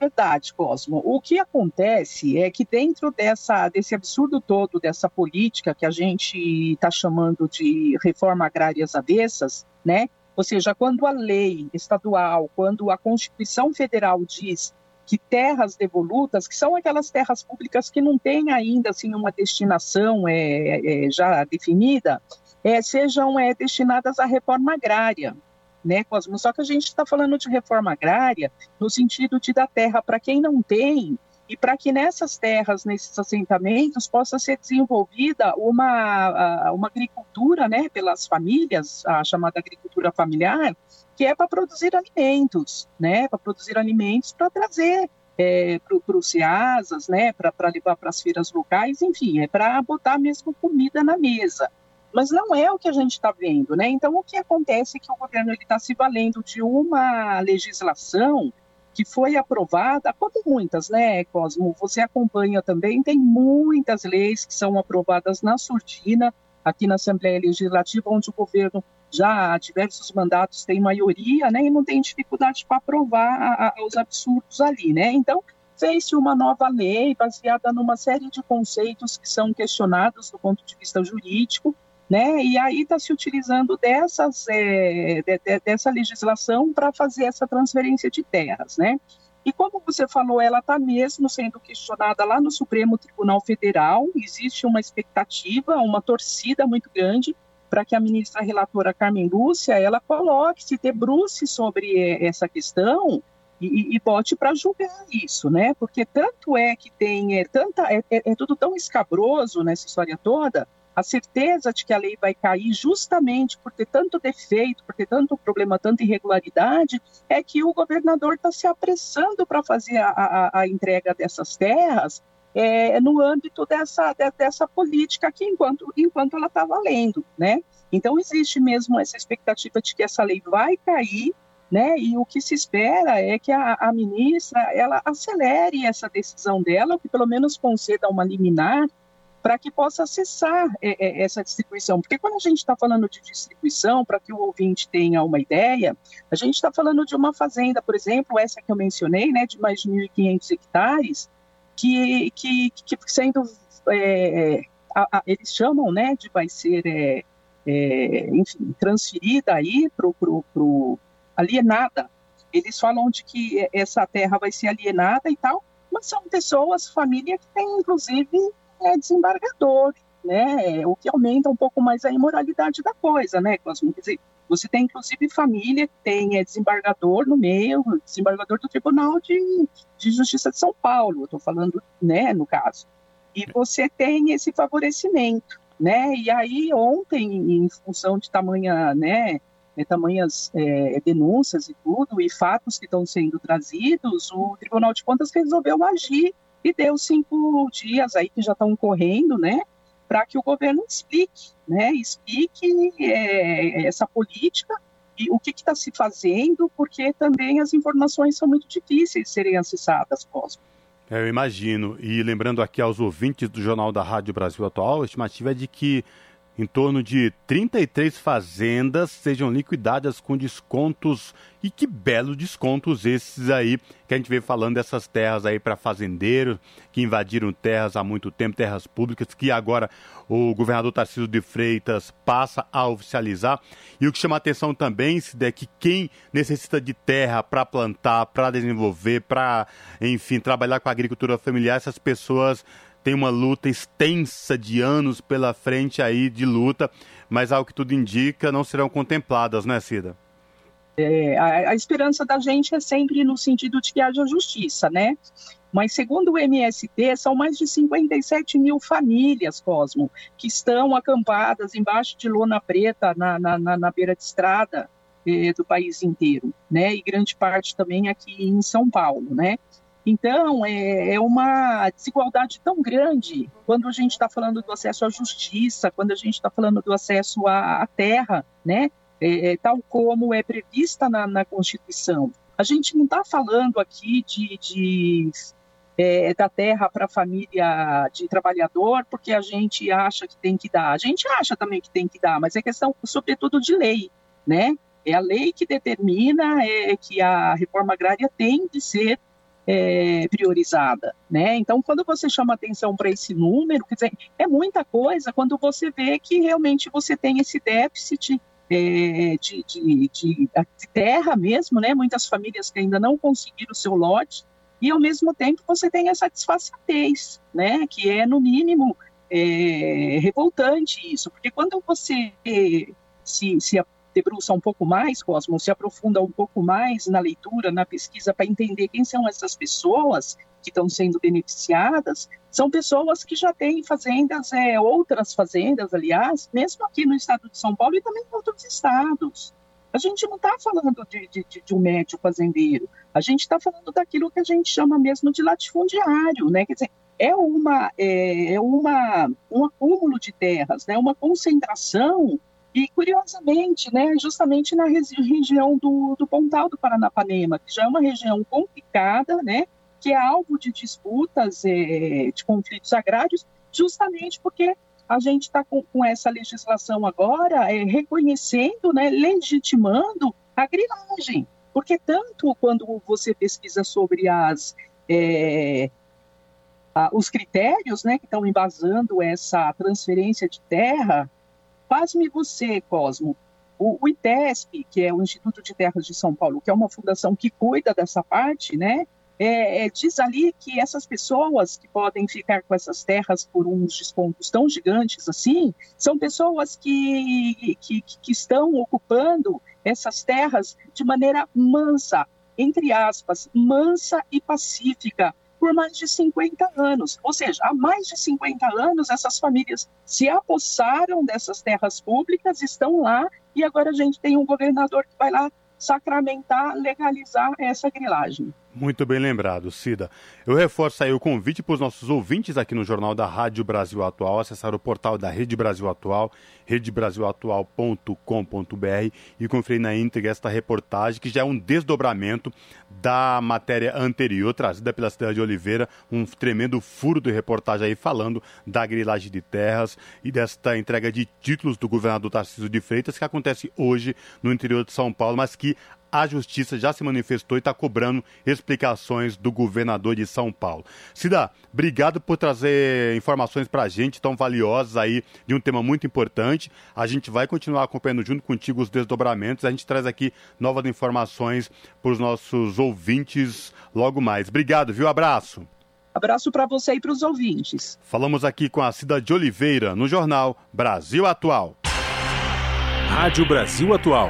[0.01, 0.99] Verdade, Cosmo.
[1.05, 6.37] O que acontece é que dentro dessa, desse absurdo todo, dessa política que a gente
[6.73, 10.09] está chamando de reforma agrária às avessas, né?
[10.35, 14.73] Ou seja, quando a lei estadual, quando a Constituição Federal diz
[15.05, 20.27] que terras devolutas, que são aquelas terras públicas que não têm ainda assim uma destinação
[20.27, 22.19] é, é já definida,
[22.63, 25.35] é, sejam é, destinadas à reforma agrária
[25.83, 26.37] né, Cosmo?
[26.37, 30.19] Só que a gente está falando de reforma agrária no sentido de dar terra para
[30.19, 31.17] quem não tem
[31.51, 38.25] e para que nessas terras, nesses assentamentos, possa ser desenvolvida uma, uma agricultura né, pelas
[38.25, 40.73] famílias, a chamada agricultura familiar,
[41.17, 47.07] que é para produzir alimentos, né, para produzir alimentos para trazer é, para os CEASAS,
[47.07, 51.69] né, para levar para as feiras locais, enfim, é para botar mesmo comida na mesa.
[52.13, 53.87] Mas não é o que a gente está vendo, né?
[53.87, 58.51] Então, o que acontece é que o governo está se valendo de uma legislação
[58.93, 61.75] que foi aprovada, como muitas, né, Cosmo?
[61.79, 66.33] Você acompanha também, tem muitas leis que são aprovadas na surdina,
[66.63, 71.69] aqui na Assembleia Legislativa, onde o governo já há diversos mandatos tem maioria, né, e
[71.69, 75.11] não tem dificuldade para aprovar a, a, os absurdos ali, né?
[75.11, 75.43] Então,
[75.77, 80.75] fez-se uma nova lei baseada numa série de conceitos que são questionados do ponto de
[80.77, 81.75] vista jurídico,
[82.11, 82.43] né?
[82.43, 88.11] E aí está se utilizando dessas, é, de, de, dessa legislação para fazer essa transferência
[88.11, 88.99] de terras, né?
[89.45, 94.05] E como você falou, ela está mesmo sendo questionada lá no Supremo Tribunal Federal.
[94.13, 97.33] Existe uma expectativa, uma torcida muito grande
[97.69, 103.23] para que a ministra relatora Carmen Lúcia ela coloque, se debruce sobre é, essa questão
[103.61, 105.73] e, e bote para julgar isso, né?
[105.75, 110.19] Porque tanto é que tem é, tanta é, é, é tudo tão escabroso nessa história
[110.21, 114.93] toda a certeza de que a lei vai cair justamente por ter tanto defeito, por
[114.93, 120.09] ter tanto problema, tanta irregularidade, é que o governador está se apressando para fazer a,
[120.09, 122.21] a, a, entrega dessas terras
[122.53, 127.61] é, no âmbito dessa, de, dessa política aqui enquanto, enquanto ela está valendo, né?
[127.91, 131.33] Então existe mesmo essa expectativa de que essa lei vai cair,
[131.71, 131.97] né?
[131.97, 136.95] E o que se espera é que a, a ministra ela acelere essa decisão dela,
[136.95, 138.85] ou que pelo menos conceda uma liminar
[139.41, 141.99] para que possa acessar é, é, essa distribuição.
[141.99, 145.97] Porque quando a gente está falando de distribuição, para que o ouvinte tenha uma ideia,
[146.29, 149.59] a gente está falando de uma fazenda, por exemplo, essa que eu mencionei, né, de
[149.59, 151.29] mais de 1.500 hectares,
[151.75, 153.43] que, que, que sendo,
[153.89, 154.61] é,
[154.93, 157.23] a, a, eles chamam, né, de vai ser, é,
[157.65, 160.99] é, enfim, transferida aí para o
[161.35, 162.09] alienada.
[162.53, 167.37] Eles falam de que essa terra vai ser alienada e tal, mas são pessoas, família
[167.37, 168.51] que tem, inclusive,
[168.83, 170.85] é desembargador, né?
[170.85, 173.93] O que aumenta um pouco mais a imoralidade da coisa, né, Cosmo?
[173.93, 179.19] Quer dizer, você tem inclusive família que tem é, desembargador no meio, desembargador do Tribunal
[179.19, 179.67] de,
[179.97, 182.85] de Justiça de São Paulo, estou falando, né, no caso.
[183.35, 186.13] E você tem esse favorecimento, né?
[186.15, 189.39] E aí ontem, em função de tamanha, né,
[189.77, 195.03] é, tamanhas é, denúncias e tudo, e fatos que estão sendo trazidos, o Tribunal de
[195.03, 199.61] Contas resolveu agir e deu cinco dias aí que já estão correndo, né,
[200.07, 204.75] para que o governo explique, né, explique é, essa política
[205.17, 209.57] e o que está se fazendo, porque também as informações são muito difíceis de serem
[209.57, 210.61] acessadas, Cosmo.
[211.09, 211.97] É, eu imagino.
[211.99, 215.67] E lembrando aqui aos ouvintes do Jornal da Rádio Brasil Atual, a estimativa é de
[215.67, 216.05] que
[216.61, 221.33] em torno de 33 fazendas sejam liquidadas com descontos.
[221.63, 225.75] E que belos descontos esses aí que a gente veio falando dessas terras aí para
[225.75, 226.59] fazendeiros
[226.91, 229.89] que invadiram terras há muito tempo, terras públicas, que agora
[230.27, 233.59] o governador Tarcísio de Freitas passa a oficializar.
[233.99, 238.51] E o que chama atenção também é que quem necessita de terra para plantar, para
[238.51, 239.67] desenvolver, para,
[239.99, 242.65] enfim, trabalhar com a agricultura familiar, essas pessoas
[243.03, 246.89] tem uma luta extensa de anos pela frente aí de luta,
[247.29, 250.15] mas ao que tudo indica, não serão contempladas, né, Cida?
[250.97, 255.17] É, a, a, esperança da gente é sempre no sentido de que haja justiça, né?
[255.71, 262.17] Mas segundo o MST, são mais de 57 mil famílias, Cosmo, que estão acampadas embaixo
[262.17, 264.89] de lona preta na, na, na, na beira de estrada
[265.25, 266.93] eh, do país inteiro, né?
[266.93, 269.57] E grande parte também aqui em São Paulo, né?
[270.05, 275.09] Então, é, é, uma desigualdade tão grande quando a gente está falando do acesso à
[275.09, 278.89] justiça, quando a gente está falando do acesso à, à terra, né?
[279.19, 282.31] É, é, tal como é prevista na, na Constituição.
[282.57, 285.31] A gente não está falando aqui de, de
[285.95, 290.67] é, da terra para a família de trabalhador, porque a gente acha que tem que
[290.67, 290.91] dar.
[290.91, 294.09] A gente acha também que tem que dar, mas é questão, sobretudo, de lei,
[294.45, 294.73] né?
[295.05, 299.19] É a lei que determina é, que a reforma agrária tem de ser
[299.65, 301.55] é, priorizada, né?
[301.57, 305.91] Então, quando você chama atenção para esse número, quer dizer, é muita coisa quando você
[305.91, 311.93] vê que realmente você tem esse déficit é, de, de, de, de, terra mesmo, né?
[311.93, 314.45] Muitas famílias que ainda não conseguiram o seu lote
[314.81, 317.85] e ao mesmo tempo você tem essa desfaçatez, né?
[317.87, 318.95] Que é no mínimo
[319.29, 322.33] é, revoltante isso, porque quando você
[323.23, 323.79] se, se
[324.13, 328.45] debruça um pouco mais, Cosmo, se aprofunda um pouco mais na leitura, na pesquisa, para
[328.45, 334.53] entender quem são essas pessoas que estão sendo beneficiadas, são pessoas que já têm fazendas,
[334.53, 338.63] é, outras fazendas, aliás, mesmo aqui no estado de São Paulo e também em outros
[338.63, 339.53] estados.
[339.93, 343.91] A gente não está falando de, de, de, um médio fazendeiro, a gente está falando
[343.91, 346.65] daquilo que a gente chama mesmo de latifundiário, né?
[346.65, 350.97] Quer dizer, é uma é, é uma um acúmulo de terras, né?
[350.97, 352.39] Uma concentração
[352.73, 354.13] e curiosamente, né?
[354.19, 359.65] Justamente na região do, do Pontal do Paranapanema, que já é uma região complicada, né?
[359.99, 364.75] Que é alvo de disputas, é, de conflitos agrários, justamente porque
[365.07, 371.45] a gente está com, com, essa legislação agora é, reconhecendo, né, legitimando a grilagem.
[371.73, 374.73] Porque tanto quando você pesquisa sobre as,
[375.09, 375.89] é,
[376.95, 381.29] a, os critérios né, que estão embasando essa transferência de terra,
[381.91, 383.35] pasme você, Cosmo,
[383.77, 386.87] o, o ITESP, que é o Instituto de Terras de São Paulo, que é uma
[386.87, 389.05] fundação que cuida dessa parte, né,
[389.37, 393.97] é, é, diz ali que essas pessoas que podem ficar com essas terras por uns
[393.97, 401.45] descontos tão gigantes assim, são pessoas que, que, que estão ocupando essas terras de maneira
[401.53, 402.25] mansa,
[402.57, 407.19] entre aspas, mansa e pacífica, por mais de 50 anos.
[407.21, 413.01] Ou seja, há mais de 50 anos essas famílias se apossaram dessas terras públicas, estão
[413.01, 418.51] lá, e agora a gente tem um governador que vai lá sacramentar, legalizar essa grilagem.
[418.73, 420.09] Muito bem lembrado, Cida.
[420.47, 424.01] Eu reforço aí o convite para os nossos ouvintes aqui no Jornal da Rádio Brasil
[424.01, 426.31] Atual, acessar o portal da Rede Brasil Atual,
[426.65, 432.49] redebrasilatual.com.br e conferir na íntegra esta reportagem, que já é um desdobramento
[432.89, 438.41] da matéria anterior, trazida pela cidade de Oliveira, um tremendo furo de reportagem aí falando
[438.65, 443.25] da grilagem de terras e desta entrega de títulos do governador Tarcísio de Freitas, que
[443.25, 445.75] acontece hoje no interior de São Paulo, mas que
[446.11, 450.83] a justiça já se manifestou e está cobrando explicações do governador de São Paulo.
[451.13, 456.05] Cida, obrigado por trazer informações para a gente tão valiosas aí de um tema muito
[456.05, 456.71] importante.
[456.95, 459.65] A gente vai continuar acompanhando junto contigo os desdobramentos.
[459.65, 464.49] A gente traz aqui novas informações para os nossos ouvintes logo mais.
[464.49, 465.07] Obrigado, viu?
[465.07, 465.65] Abraço.
[466.13, 467.97] Abraço para você e para os ouvintes.
[468.03, 471.77] Falamos aqui com a Cida de Oliveira no jornal Brasil Atual.
[473.07, 474.29] Rádio Brasil Atual.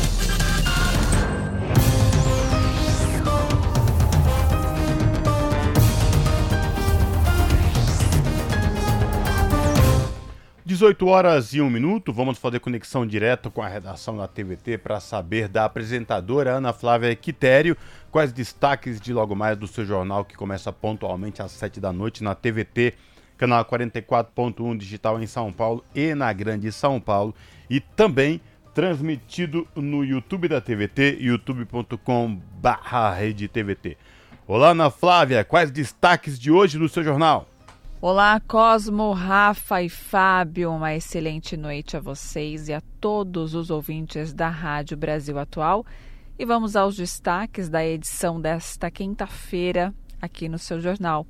[10.81, 14.99] 18 horas e 1 minuto, vamos fazer conexão direta com a redação da TVT para
[14.99, 17.77] saber da apresentadora Ana Flávia Quitério
[18.09, 22.23] quais destaques de logo mais do seu jornal que começa pontualmente às 7 da noite
[22.23, 22.95] na TVT,
[23.37, 27.35] canal 44.1 digital em São Paulo e na Grande São Paulo
[27.69, 28.41] e também
[28.73, 33.97] transmitido no YouTube da TVT, youtube.com/redetvt.
[34.47, 37.50] Olá, Ana Flávia, quais destaques de hoje no seu jornal?
[38.03, 40.71] Olá, Cosmo, Rafa e Fábio.
[40.71, 45.85] Uma excelente noite a vocês e a todos os ouvintes da Rádio Brasil Atual.
[46.39, 51.27] E vamos aos destaques da edição desta quinta-feira aqui no seu jornal.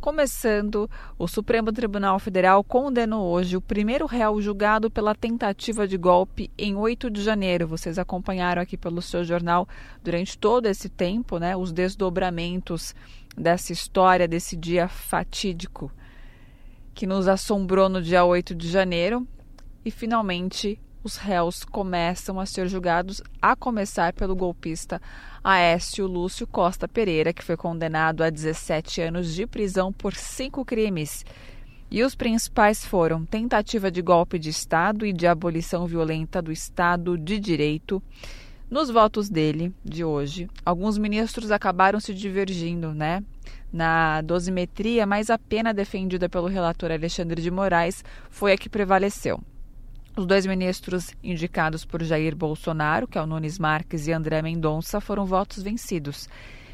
[0.00, 6.50] Começando, o Supremo Tribunal Federal condenou hoje o primeiro réu julgado pela tentativa de golpe
[6.58, 7.68] em 8 de janeiro.
[7.68, 9.68] Vocês acompanharam aqui pelo seu jornal
[10.02, 12.96] durante todo esse tempo, né, os desdobramentos
[13.36, 15.92] dessa história, desse dia fatídico
[16.94, 19.26] que nos assombrou no dia 8 de janeiro
[19.84, 25.00] e finalmente os réus começam a ser julgados, a começar pelo golpista
[25.42, 31.24] Aécio Lúcio Costa Pereira, que foi condenado a 17 anos de prisão por cinco crimes.
[31.90, 37.16] E os principais foram tentativa de golpe de Estado e de abolição violenta do Estado
[37.16, 38.02] de Direito.
[38.70, 43.24] Nos votos dele, de hoje, alguns ministros acabaram se divergindo, né?
[43.72, 49.40] Na dosimetria, mas a pena defendida pelo relator Alexandre de Moraes foi a que prevaleceu.
[50.16, 55.00] Os dois ministros indicados por Jair Bolsonaro, que é o Nunes Marques e André Mendonça,
[55.00, 56.28] foram votos vencidos.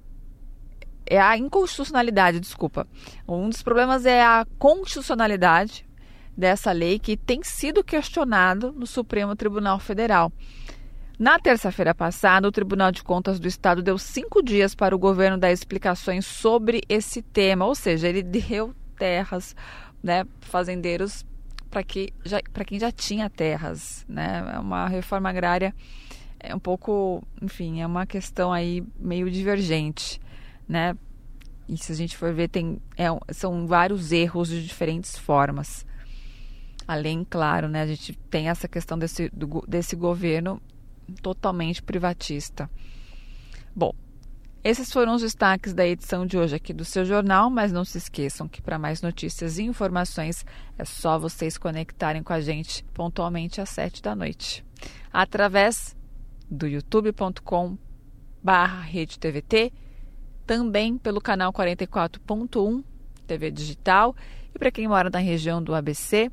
[1.11, 2.87] é a inconstitucionalidade, desculpa.
[3.27, 5.85] Um dos problemas é a constitucionalidade
[6.37, 10.33] dessa lei que tem sido questionado no Supremo Tribunal Federal.
[11.19, 15.37] Na terça-feira passada, o Tribunal de Contas do Estado deu cinco dias para o governo
[15.37, 19.55] dar explicações sobre esse tema, ou seja, ele deu terras,
[20.03, 21.27] né, fazendeiros
[21.71, 22.13] para que
[22.53, 24.53] para quem já tinha terras, né?
[24.55, 25.75] É uma reforma agrária
[26.41, 30.20] é um pouco, enfim, é uma questão aí meio divergente
[30.71, 30.97] né?
[31.69, 35.85] E se a gente for ver, tem, é, são vários erros de diferentes formas.
[36.87, 40.63] Além, claro, né, a gente tem essa questão desse, do, desse governo
[41.21, 42.71] totalmente privatista.
[43.75, 43.93] Bom,
[44.63, 47.99] esses foram os destaques da edição de hoje aqui do seu jornal, mas não se
[47.99, 50.45] esqueçam que para mais notícias e informações
[50.79, 54.65] é só vocês conectarem com a gente pontualmente às sete da noite,
[55.13, 55.97] através
[56.49, 57.77] do youtube.com
[58.43, 58.83] barra
[60.51, 62.83] também pelo canal 44.1
[63.25, 64.17] TV Digital
[64.53, 66.29] e para quem mora na região do ABC,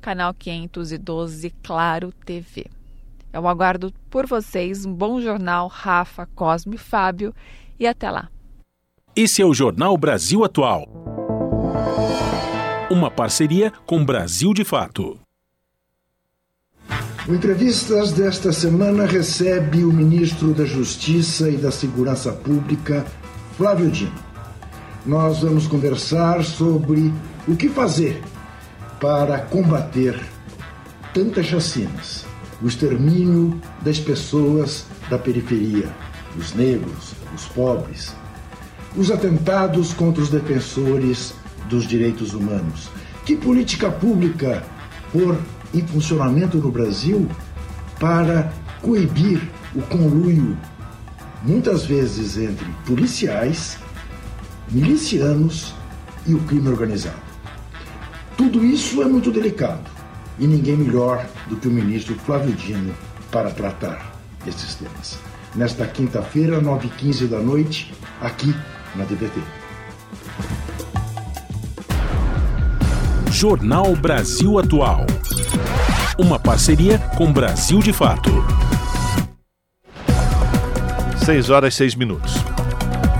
[0.00, 2.66] canal 512 Claro TV.
[3.32, 7.34] Eu aguardo por vocês um bom jornal, Rafa, Cosme e Fábio,
[7.76, 8.28] e até lá.
[9.16, 10.86] Esse é o Jornal Brasil Atual.
[12.88, 15.18] Uma parceria com Brasil de Fato.
[17.26, 23.04] O Entrevistas desta semana recebe o ministro da Justiça e da Segurança Pública,
[23.56, 24.12] Flávio Dino.
[25.06, 27.10] Nós vamos conversar sobre
[27.48, 28.22] o que fazer
[29.00, 30.20] para combater
[31.14, 32.26] tantas chacinas,
[32.60, 35.88] o extermínio das pessoas da periferia,
[36.38, 38.14] os negros, os pobres,
[38.94, 41.32] os atentados contra os defensores
[41.66, 42.90] dos direitos humanos.
[43.24, 44.62] Que política pública
[45.10, 45.34] pôr
[45.72, 47.26] em funcionamento no Brasil
[47.98, 48.52] para
[48.82, 49.40] coibir
[49.74, 50.58] o conluio
[51.46, 53.78] muitas vezes entre policiais,
[54.70, 55.74] milicianos
[56.26, 57.24] e o crime organizado.
[58.36, 59.88] Tudo isso é muito delicado
[60.38, 62.92] e ninguém melhor do que o ministro Flávio Dino
[63.30, 64.12] para tratar
[64.46, 65.18] esses temas.
[65.54, 68.54] Nesta quinta-feira, 9h15 da noite, aqui
[68.94, 69.40] na DBT.
[73.30, 75.06] Jornal Brasil Atual.
[76.18, 78.30] Uma parceria com Brasil de Fato.
[81.26, 82.34] 6 horas e 6 minutos.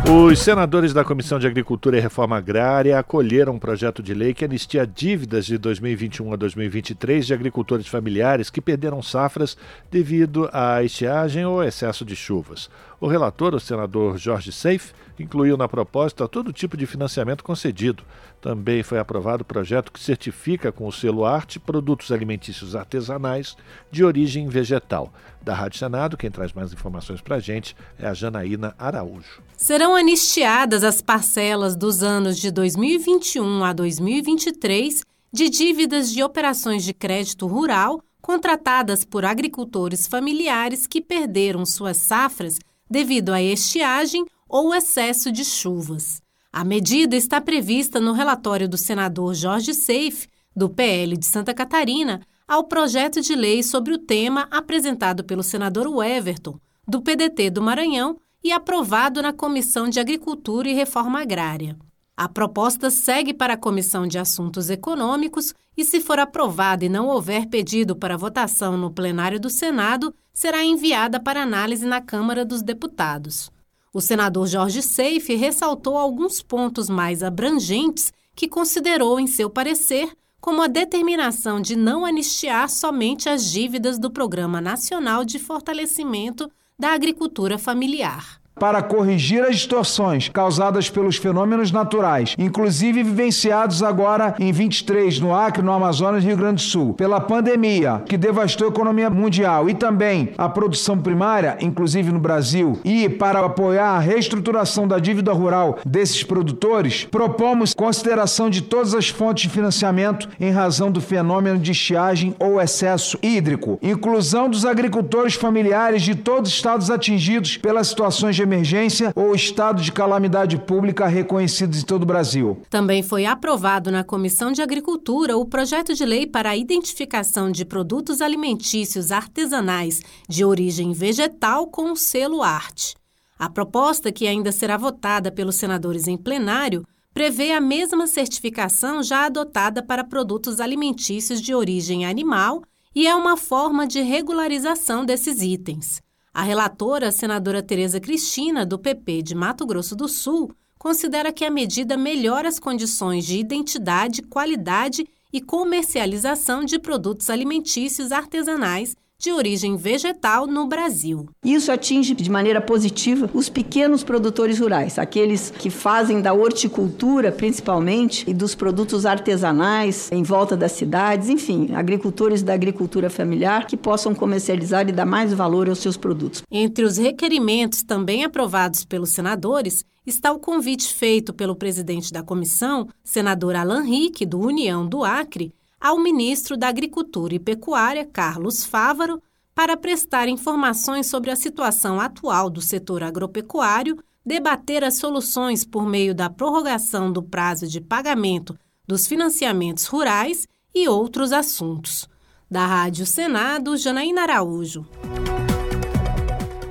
[0.09, 4.45] Os senadores da Comissão de Agricultura e Reforma Agrária acolheram um projeto de lei que
[4.45, 9.57] anistia dívidas de 2021 a 2023 de agricultores familiares que perderam safras
[9.91, 12.71] devido à estiagem ou excesso de chuvas.
[12.99, 18.03] O relator, o senador Jorge Seif, incluiu na proposta todo tipo de financiamento concedido.
[18.41, 23.57] Também foi aprovado o projeto que certifica com o selo Arte produtos alimentícios artesanais
[23.91, 25.13] de origem vegetal.
[25.43, 29.43] Da Rádio Senado, quem traz mais informações para a gente é a Janaína Araújo.
[29.57, 36.95] Serão anistiadas as parcelas dos anos de 2021 a 2023 de dívidas de operações de
[36.95, 45.30] crédito rural contratadas por agricultores familiares que perderam suas safras devido à estiagem ou excesso
[45.32, 46.20] de chuvas.
[46.53, 52.22] A medida está prevista no relatório do senador Jorge Seif, do PL de Santa Catarina,
[52.49, 58.16] ao projeto de lei sobre o tema apresentado pelo senador Everton, do PDT do Maranhão,
[58.43, 61.76] e aprovado na Comissão de Agricultura e Reforma Agrária.
[62.17, 67.09] A proposta segue para a Comissão de Assuntos Econômicos e, se for aprovada e não
[67.09, 72.62] houver pedido para votação no plenário do Senado, será enviada para análise na Câmara dos
[72.62, 73.51] Deputados.
[73.93, 80.11] O senador Jorge Seife ressaltou alguns pontos mais abrangentes que considerou em seu parecer,
[80.41, 86.93] como a determinação de não anistiar somente as dívidas do Programa Nacional de Fortalecimento da
[86.93, 88.41] Agricultura Familiar.
[88.59, 95.63] Para corrigir as distorções causadas pelos fenômenos naturais, inclusive vivenciados agora em 23 no Acre,
[95.63, 99.75] no Amazonas e Rio Grande do Sul, pela pandemia que devastou a economia mundial e
[99.75, 105.79] também a produção primária, inclusive no Brasil, e para apoiar a reestruturação da dívida rural
[105.85, 111.72] desses produtores, propomos consideração de todas as fontes de financiamento em razão do fenômeno de
[111.72, 118.35] estiagem ou excesso hídrico, inclusão dos agricultores familiares de todos os estados atingidos pelas situações
[118.35, 122.63] de emergência ou estado de calamidade pública reconhecidos em todo o Brasil.
[122.71, 127.64] Também foi aprovado na Comissão de Agricultura o projeto de lei para a identificação de
[127.64, 132.95] produtos alimentícios artesanais de origem vegetal com o selo arte.
[133.39, 139.27] A proposta, que ainda será votada pelos senadores em plenário, prevê a mesma certificação já
[139.27, 142.63] adotada para produtos alimentícios de origem animal
[142.95, 146.05] e é uma forma de regularização desses itens.
[146.37, 151.46] A relatora, a senadora Tereza Cristina, do PP de Mato Grosso do Sul, considera que
[151.46, 159.33] a medida melhora as condições de identidade, qualidade e comercialização de produtos alimentícios artesanais de
[159.33, 161.26] origem vegetal no Brasil.
[161.45, 168.29] Isso atinge de maneira positiva os pequenos produtores rurais, aqueles que fazem da horticultura, principalmente,
[168.29, 174.14] e dos produtos artesanais em volta das cidades, enfim, agricultores da agricultura familiar que possam
[174.14, 176.43] comercializar e dar mais valor aos seus produtos.
[176.51, 182.88] Entre os requerimentos também aprovados pelos senadores está o convite feito pelo presidente da comissão,
[183.03, 189.23] senador Alan Rick, do União do Acre, ao ministro da Agricultura e Pecuária, Carlos Fávaro,
[189.55, 196.15] para prestar informações sobre a situação atual do setor agropecuário, debater as soluções por meio
[196.15, 202.09] da prorrogação do prazo de pagamento dos financiamentos rurais e outros assuntos.
[202.51, 204.87] Da Rádio Senado, Janaína Araújo.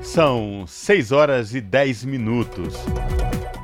[0.02, 2.76] São 6 horas e 10 minutos.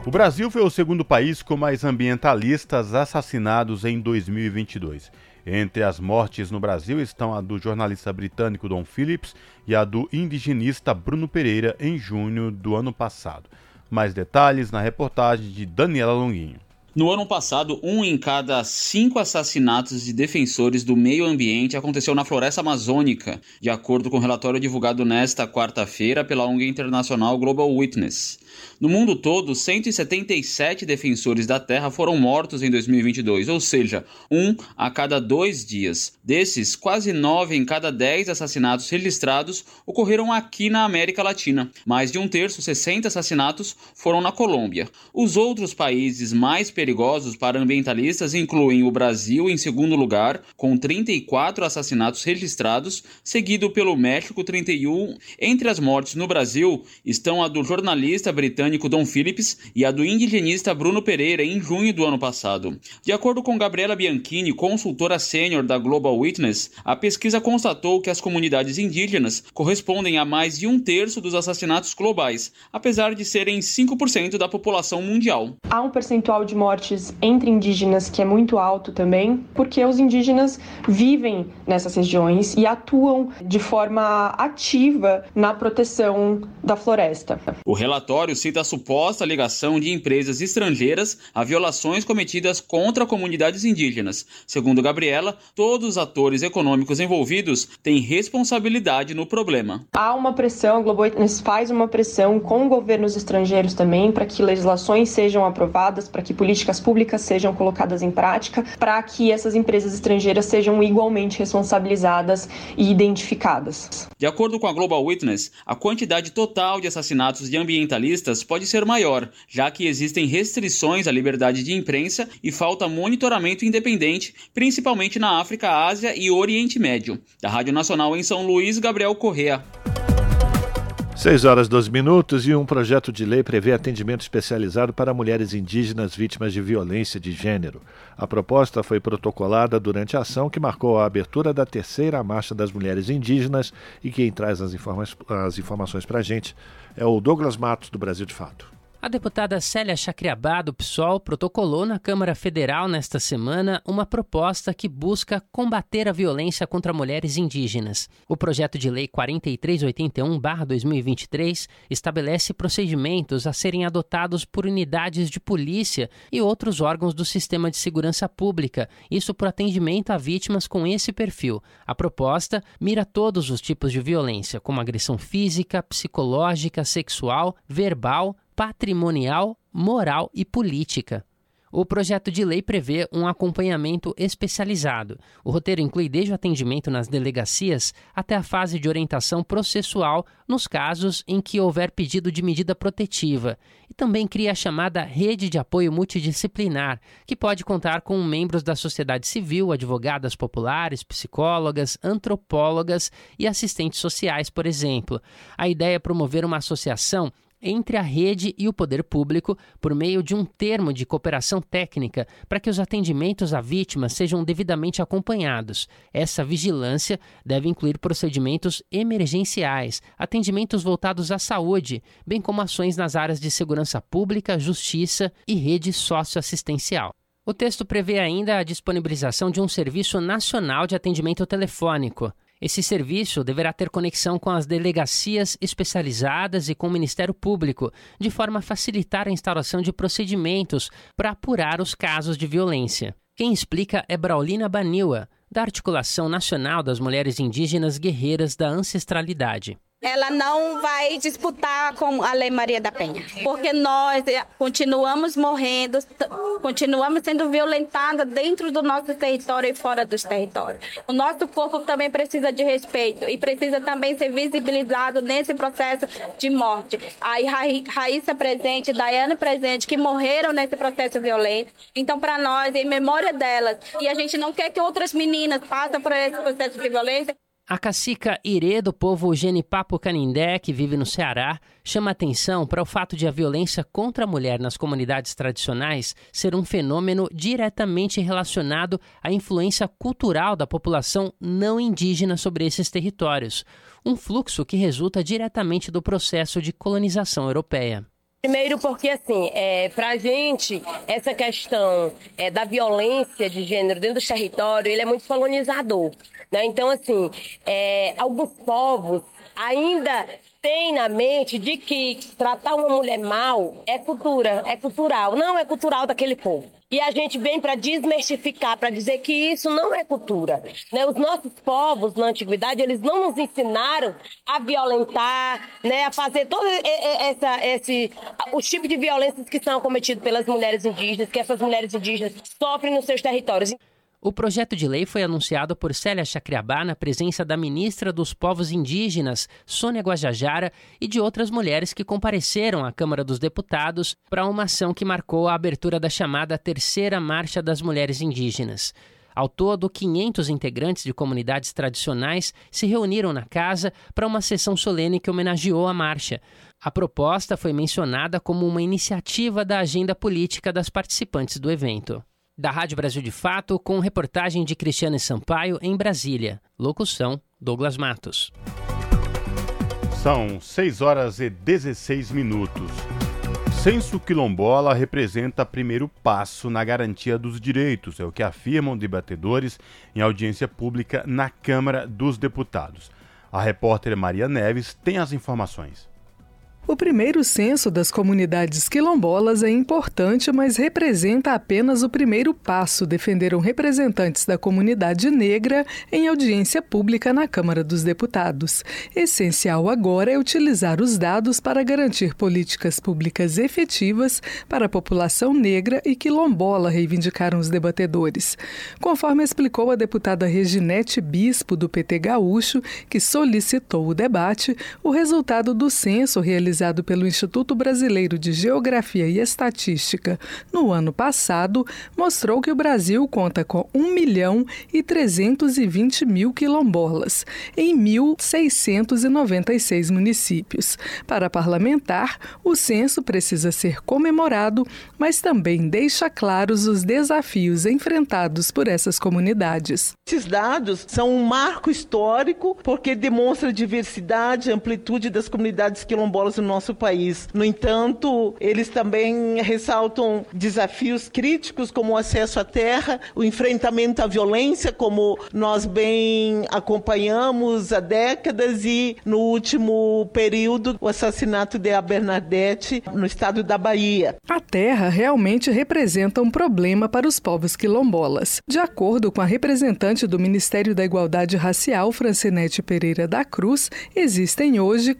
[0.05, 5.11] O Brasil foi o segundo país com mais ambientalistas assassinados em 2022.
[5.45, 9.35] Entre as mortes no Brasil estão a do jornalista britânico Don Phillips
[9.67, 13.49] e a do indigenista Bruno Pereira em junho do ano passado.
[13.89, 16.59] Mais detalhes na reportagem de Daniela Longuinho.
[16.93, 22.25] No ano passado, um em cada cinco assassinatos de defensores do meio ambiente aconteceu na
[22.25, 28.39] floresta amazônica, de acordo com o relatório divulgado nesta quarta-feira pela ONG internacional Global Witness.
[28.79, 34.89] No mundo todo, 177 defensores da terra foram mortos em 2022, ou seja, um a
[34.89, 36.13] cada dois dias.
[36.23, 41.71] Desses, quase nove em cada dez assassinatos registrados ocorreram aqui na América Latina.
[41.85, 44.89] Mais de um terço, 60 assassinatos, foram na Colômbia.
[45.13, 51.63] Os outros países mais perigosos para ambientalistas incluem o Brasil em segundo lugar, com 34
[51.63, 55.15] assassinatos registrados, seguido pelo México, 31.
[55.39, 60.03] Entre as mortes no Brasil estão a do jornalista britânico Don Phillips e a do
[60.03, 62.79] indigenista Bruno Pereira em junho do ano passado.
[63.03, 68.19] De acordo com Gabriela Bianchini, consultora sênior da Global Witness, a pesquisa constatou que as
[68.19, 74.39] comunidades indígenas correspondem a mais de um terço dos assassinatos globais, apesar de serem 5%
[74.39, 75.55] da população mundial.
[75.69, 76.70] Há um percentual de mortes
[77.21, 83.29] entre indígenas que é muito alto também, porque os indígenas vivem nessas regiões e atuam
[83.43, 87.39] de forma ativa na proteção da floresta.
[87.65, 94.25] O relatório cita da suposta ligação de empresas estrangeiras a violações cometidas contra comunidades indígenas.
[94.45, 99.83] Segundo Gabriela, todos os atores econômicos envolvidos têm responsabilidade no problema.
[99.93, 104.43] Há uma pressão, a Global Witness faz uma pressão com governos estrangeiros também para que
[104.43, 109.93] legislações sejam aprovadas, para que políticas públicas sejam colocadas em prática, para que essas empresas
[109.93, 112.47] estrangeiras sejam igualmente responsabilizadas
[112.77, 114.07] e identificadas.
[114.17, 118.85] De acordo com a Global Witness, a quantidade total de assassinatos de ambientalistas pode ser
[118.85, 125.39] maior, já que existem restrições à liberdade de imprensa e falta monitoramento independente, principalmente na
[125.39, 127.19] África, Ásia e Oriente Médio.
[127.41, 129.63] Da Rádio Nacional em São Luís, Gabriel Correa.
[131.21, 136.15] 6 horas 12 minutos e um projeto de lei prevê atendimento especializado para mulheres indígenas
[136.15, 137.79] vítimas de violência de gênero.
[138.17, 142.71] A proposta foi protocolada durante a ação que marcou a abertura da terceira Marcha das
[142.71, 143.71] Mulheres Indígenas
[144.03, 145.03] e quem traz as, informa
[145.45, 146.55] as informações para a gente
[146.97, 148.70] é o Douglas Matos, do Brasil de Fato.
[149.03, 154.87] A deputada Célia Chacriabá, do PSOL, protocolou na Câmara Federal nesta semana uma proposta que
[154.87, 158.07] busca combater a violência contra mulheres indígenas.
[158.29, 166.39] O projeto de lei 4381-2023 estabelece procedimentos a serem adotados por unidades de polícia e
[166.39, 171.59] outros órgãos do sistema de segurança pública, isso por atendimento a vítimas com esse perfil.
[171.87, 179.57] A proposta mira todos os tipos de violência, como agressão física, psicológica, sexual, verbal, patrimonial,
[179.73, 181.25] moral e política.
[181.71, 185.17] O projeto de lei prevê um acompanhamento especializado.
[185.43, 190.67] O roteiro inclui desde o atendimento nas delegacias até a fase de orientação processual nos
[190.67, 193.57] casos em que houver pedido de medida protetiva.
[193.89, 198.75] E também cria a chamada Rede de Apoio Multidisciplinar, que pode contar com membros da
[198.75, 205.19] sociedade civil, advogadas populares, psicólogas, antropólogas e assistentes sociais, por exemplo.
[205.57, 210.23] A ideia é promover uma associação entre a rede e o poder público por meio
[210.23, 215.87] de um termo de cooperação técnica para que os atendimentos à vítima sejam devidamente acompanhados.
[216.13, 223.39] Essa vigilância deve incluir procedimentos emergenciais, atendimentos voltados à saúde, bem como ações nas áreas
[223.39, 227.13] de segurança pública, justiça e rede socioassistencial.
[227.43, 232.31] O texto prevê ainda a disponibilização de um serviço nacional de atendimento telefônico.
[232.61, 238.29] Esse serviço deverá ter conexão com as delegacias especializadas e com o Ministério Público, de
[238.29, 243.15] forma a facilitar a instauração de procedimentos para apurar os casos de violência.
[243.35, 250.31] Quem explica é Braulina Baniwa, da Articulação Nacional das Mulheres Indígenas Guerreiras da Ancestralidade ela
[250.31, 255.99] não vai disputar com a Lei Maria da Penha, porque nós eh, continuamos morrendo,
[256.59, 260.83] continuamos sendo violentadas dentro do nosso território e fora dos territórios.
[261.07, 266.49] O nosso corpo também precisa de respeito e precisa também ser visibilizado nesse processo de
[266.49, 266.99] morte.
[267.21, 267.45] Aí
[267.87, 271.71] Raíssa presente, Daiane presente, que morreram nesse processo violento.
[271.95, 276.01] Então, para nós, em memória delas, e a gente não quer que outras meninas passem
[276.01, 277.35] por esse processo de violência,
[277.71, 282.85] a cacica Irê do povo Genipapo Canindé, que vive no Ceará, chama atenção para o
[282.85, 288.99] fato de a violência contra a mulher nas comunidades tradicionais ser um fenômeno diretamente relacionado
[289.23, 293.63] à influência cultural da população não indígena sobre esses territórios,
[294.05, 298.05] um fluxo que resulta diretamente do processo de colonização europeia.
[298.41, 304.19] Primeiro porque, assim, é, para a gente, essa questão é, da violência de gênero dentro
[304.19, 306.11] do território, ele é muito colonizador.
[306.51, 306.65] Né?
[306.65, 307.31] Então, assim,
[307.65, 309.21] é, alguns povos
[309.55, 310.27] ainda
[310.61, 315.35] têm na mente de que tratar uma mulher mal é cultura, é cultural.
[315.35, 316.69] Não é cultural daquele povo.
[316.91, 320.61] E a gente vem para desmistificar, para dizer que isso não é cultura.
[320.91, 321.05] Né?
[321.05, 324.13] Os nossos povos, na antiguidade, eles não nos ensinaram
[324.45, 326.03] a violentar, né?
[326.03, 328.11] a fazer todo essa, esse,
[328.51, 332.93] os tipos de violências que são cometidos pelas mulheres indígenas, que essas mulheres indígenas sofrem
[332.93, 333.73] nos seus territórios.
[334.23, 338.71] O projeto de lei foi anunciado por Célia Chacriabá na presença da ministra dos Povos
[338.71, 340.71] Indígenas, Sônia Guajajara,
[341.01, 345.47] e de outras mulheres que compareceram à Câmara dos Deputados para uma ação que marcou
[345.47, 348.93] a abertura da chamada Terceira Marcha das Mulheres Indígenas.
[349.33, 355.19] Ao todo, 500 integrantes de comunidades tradicionais se reuniram na casa para uma sessão solene
[355.19, 356.39] que homenageou a marcha.
[356.79, 362.23] A proposta foi mencionada como uma iniciativa da agenda política das participantes do evento
[362.61, 366.61] da Rádio Brasil de Fato, com reportagem de Cristiane Sampaio em Brasília.
[366.77, 368.53] Locução: Douglas Matos.
[370.21, 372.91] São 6 horas e 16 minutos.
[373.81, 379.79] Censo quilombola representa primeiro passo na garantia dos direitos, é o que afirmam debatedores
[380.15, 383.09] em audiência pública na Câmara dos Deputados.
[383.51, 386.10] A repórter Maria Neves tem as informações.
[386.87, 393.59] O primeiro censo das comunidades quilombolas é importante, mas representa apenas o primeiro passo, defenderam
[393.59, 398.83] representantes da comunidade negra em audiência pública na Câmara dos Deputados.
[399.15, 406.01] Essencial agora é utilizar os dados para garantir políticas públicas efetivas para a população negra
[406.03, 408.57] e quilombola, reivindicaram os debatedores.
[408.99, 415.75] Conforme explicou a deputada Reginete Bispo, do PT Gaúcho, que solicitou o debate, o resultado
[415.75, 420.39] do censo realizado realizado pelo Instituto Brasileiro de Geografia e Estatística
[420.71, 421.85] no ano passado
[422.15, 427.45] mostrou que o Brasil conta com 1 milhão e 320 mil quilombolas
[427.75, 430.97] em 1.696 municípios.
[431.27, 434.87] Para parlamentar, o censo precisa ser comemorado,
[435.19, 440.13] mas também deixa claros os desafios enfrentados por essas comunidades.
[440.25, 446.57] Esses dados são um marco histórico porque demonstra a diversidade e amplitude das comunidades quilombolas
[446.61, 447.49] no nosso país.
[447.53, 454.27] No entanto, eles também ressaltam desafios críticos como o acesso à terra, o enfrentamento à
[454.27, 462.01] violência, como nós bem acompanhamos há décadas e no último período o assassinato de a
[462.01, 464.35] Bernadette no estado da Bahia.
[464.47, 468.61] A terra realmente representa um problema para os povos quilombolas.
[468.67, 474.79] De acordo com a representante do Ministério da Igualdade Racial, Francinete Pereira da Cruz, existem
[474.79, 475.13] hoje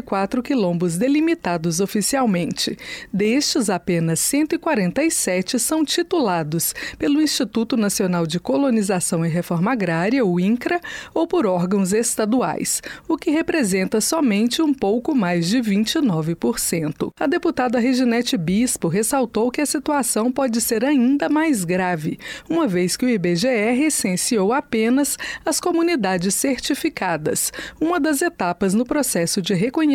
[0.00, 2.76] 494 quilombos delimitados oficialmente.
[3.12, 10.80] Destes, apenas 147 são titulados pelo Instituto Nacional de Colonização e Reforma Agrária, o INCRA,
[11.14, 17.12] ou por órgãos estaduais, o que representa somente um pouco mais de 29%.
[17.18, 22.18] A deputada Reginete Bispo ressaltou que a situação pode ser ainda mais grave,
[22.48, 29.42] uma vez que o IBGE recenseou apenas as comunidades certificadas, uma das etapas no processo
[29.42, 29.89] de reconhecimento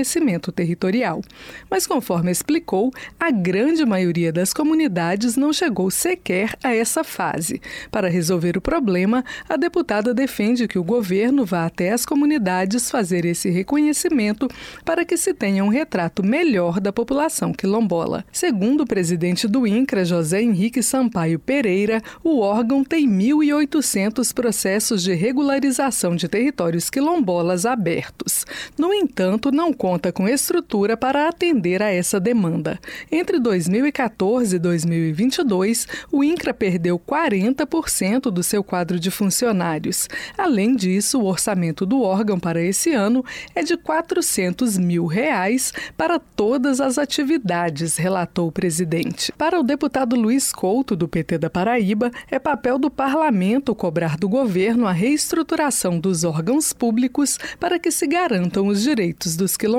[0.52, 1.22] territorial.
[1.70, 7.62] Mas, conforme explicou, a grande maioria das comunidades não chegou sequer a essa fase.
[7.92, 13.26] Para resolver o problema, a deputada defende que o governo vá até as comunidades fazer
[13.26, 14.48] esse reconhecimento
[14.84, 18.26] para que se tenha um retrato melhor da população quilombola.
[18.32, 25.14] Segundo o presidente do INCRA, José Henrique Sampaio Pereira, o órgão tem 1.800 processos de
[25.14, 28.46] regularização de territórios quilombolas abertos.
[28.78, 32.80] No entanto, não conta com estrutura para atender a essa demanda.
[33.12, 40.10] Entre 2014 e 2022, o INCRA perdeu 40% do seu quadro de funcionários.
[40.36, 46.18] Além disso, o orçamento do órgão para esse ano é de 400 mil reais para
[46.18, 49.32] todas as atividades, relatou o presidente.
[49.34, 54.28] Para o deputado Luiz Couto, do PT da Paraíba, é papel do parlamento cobrar do
[54.28, 59.75] governo a reestruturação dos órgãos públicos para que se garantam os direitos dos quilombolas.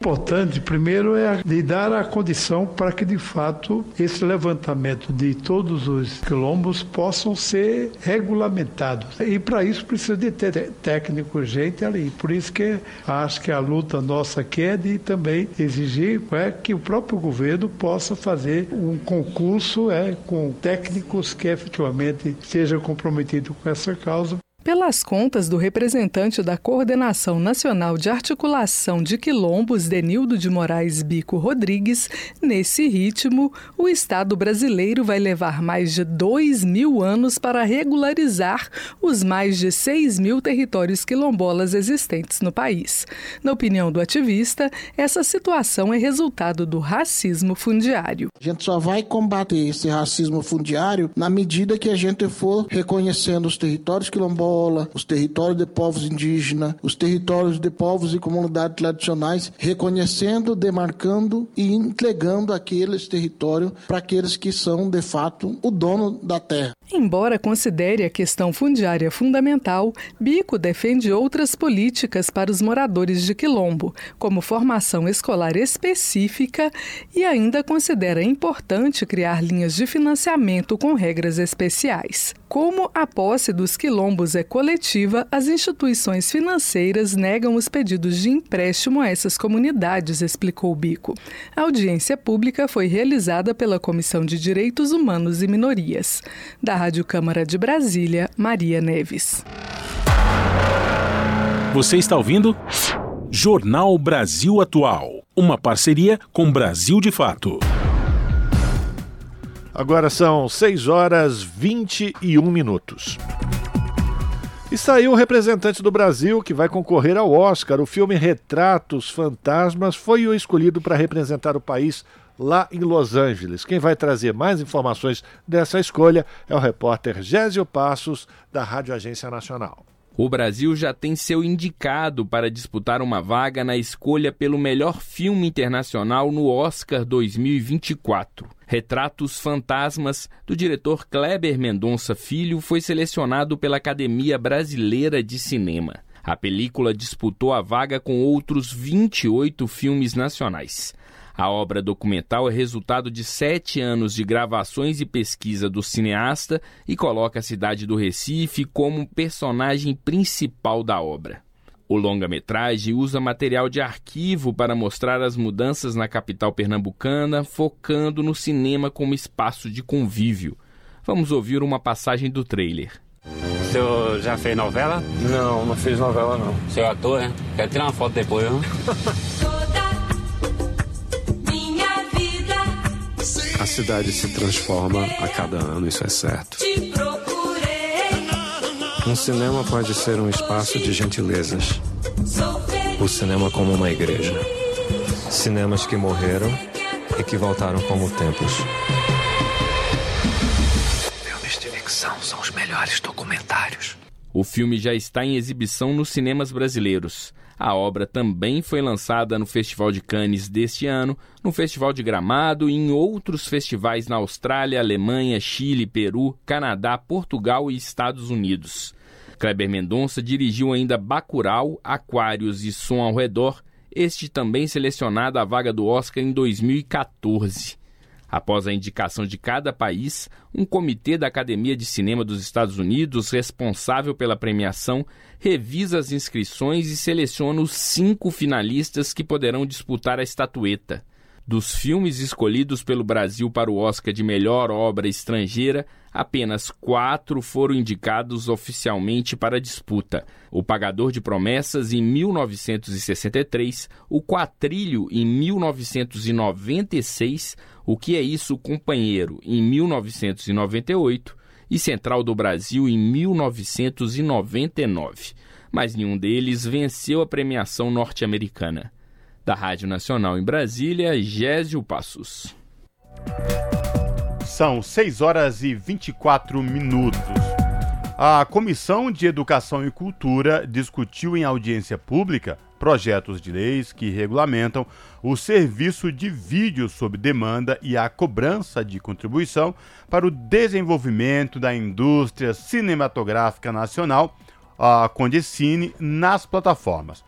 [0.00, 5.88] Importante, primeiro, é de dar a condição para que, de fato, esse levantamento de todos
[5.88, 9.18] os quilombos possam ser regulamentados.
[9.20, 12.10] E para isso precisa de ter técnico, gente ali.
[12.10, 16.74] Por isso que acho que a luta nossa aqui é de também exigir é, que
[16.74, 23.68] o próprio governo possa fazer um concurso é, com técnicos que efetivamente sejam comprometidos com
[23.68, 30.50] essa causa pelas contas do representante da Coordenação Nacional de Articulação de Quilombos, Denildo de
[30.50, 32.10] Moraes Bico Rodrigues,
[32.42, 38.68] nesse ritmo, o Estado brasileiro vai levar mais de dois mil anos para regularizar
[39.00, 43.06] os mais de seis mil territórios quilombolas existentes no país.
[43.44, 48.30] Na opinião do ativista, essa situação é resultado do racismo fundiário.
[48.40, 53.46] A gente só vai combater esse racismo fundiário na medida que a gente for reconhecendo
[53.46, 54.55] os territórios quilombolas
[54.94, 61.74] os territórios de povos indígenas, os territórios de povos e comunidades tradicionais, reconhecendo, demarcando e
[61.74, 66.72] entregando aqueles territórios para aqueles que são, de fato, o dono da terra.
[66.92, 73.92] Embora considere a questão fundiária fundamental, Bico defende outras políticas para os moradores de Quilombo,
[74.18, 76.70] como formação escolar específica
[77.14, 82.34] e ainda considera importante criar linhas de financiamento com regras especiais.
[82.48, 89.00] Como a posse dos quilombos é coletiva, as instituições financeiras negam os pedidos de empréstimo
[89.00, 91.14] a essas comunidades, explicou Bico.
[91.54, 96.22] A audiência pública foi realizada pela Comissão de Direitos Humanos e Minorias.
[96.62, 99.44] Da Rádio Câmara de Brasília, Maria Neves.
[101.74, 102.56] Você está ouvindo?
[103.30, 107.58] Jornal Brasil Atual, uma parceria com Brasil de Fato.
[109.78, 113.18] Agora são 6 horas 21 minutos.
[114.76, 117.80] E saiu o representante do Brasil que vai concorrer ao Oscar.
[117.80, 122.04] O filme Retratos Fantasmas foi o escolhido para representar o país
[122.38, 123.64] lá em Los Angeles.
[123.64, 129.30] Quem vai trazer mais informações dessa escolha é o repórter Gésio Passos, da Rádio Agência
[129.30, 129.82] Nacional.
[130.18, 135.46] O Brasil já tem seu indicado para disputar uma vaga na escolha pelo melhor filme
[135.46, 138.48] internacional no Oscar 2024.
[138.66, 145.96] Retratos Fantasmas, do diretor Kleber Mendonça Filho, foi selecionado pela Academia Brasileira de Cinema.
[146.24, 150.94] A película disputou a vaga com outros 28 filmes nacionais.
[151.36, 156.96] A obra documental é resultado de sete anos de gravações e pesquisa do cineasta e
[156.96, 161.42] coloca a cidade do Recife como personagem principal da obra.
[161.86, 168.34] O longa-metragem usa material de arquivo para mostrar as mudanças na capital pernambucana, focando no
[168.34, 170.56] cinema como espaço de convívio.
[171.04, 172.90] Vamos ouvir uma passagem do trailer.
[173.24, 175.02] O senhor já fez novela?
[175.30, 176.52] Não, não fiz novela não.
[176.52, 177.32] O senhor é ator, né?
[177.54, 178.60] Quero tirar uma foto depois, viu?
[183.66, 186.58] A cidade se transforma a cada ano, isso é certo.
[189.04, 191.80] Um cinema pode ser um espaço de gentilezas.
[193.00, 194.40] O cinema como uma igreja.
[195.28, 196.48] Cinemas que morreram
[197.18, 198.52] e que voltaram como templos.
[201.24, 203.96] Filmes de ficção são os melhores documentários.
[204.32, 207.34] O filme já está em exibição nos cinemas brasileiros.
[207.58, 212.68] A obra também foi lançada no Festival de Cannes deste ano, no Festival de Gramado
[212.68, 218.94] e em outros festivais na Austrália, Alemanha, Chile, Peru, Canadá, Portugal e Estados Unidos.
[219.38, 223.62] Kleber Mendonça dirigiu ainda Bacurau, Aquários e Som ao Redor,
[223.94, 227.78] este também selecionado à vaga do Oscar em 2014.
[228.36, 233.30] Após a indicação de cada país, um comitê da Academia de Cinema dos Estados Unidos,
[233.30, 235.06] responsável pela premiação,
[235.38, 241.02] revisa as inscrições e seleciona os cinco finalistas que poderão disputar a estatueta.
[241.48, 247.72] Dos filmes escolhidos pelo Brasil para o Oscar de melhor obra estrangeira, apenas quatro foram
[247.72, 257.56] indicados oficialmente para disputa: O Pagador de Promessas em 1963, O Quatrilho em 1996,
[257.86, 261.36] O Que É Isso, Companheiro em 1998
[261.70, 265.32] e Central do Brasil em 1999.
[265.70, 268.95] Mas nenhum deles venceu a premiação norte-americana.
[269.46, 272.52] Da Rádio Nacional em Brasília, Gésio Passos.
[274.44, 277.20] São 6 horas e 24 minutos.
[278.18, 284.84] A Comissão de Educação e Cultura discutiu em audiência pública projetos de leis que regulamentam
[285.22, 289.72] o serviço de vídeo sob demanda e a cobrança de contribuição
[290.10, 294.36] para o desenvolvimento da indústria cinematográfica nacional,
[294.76, 297.24] a Condecine, nas plataformas.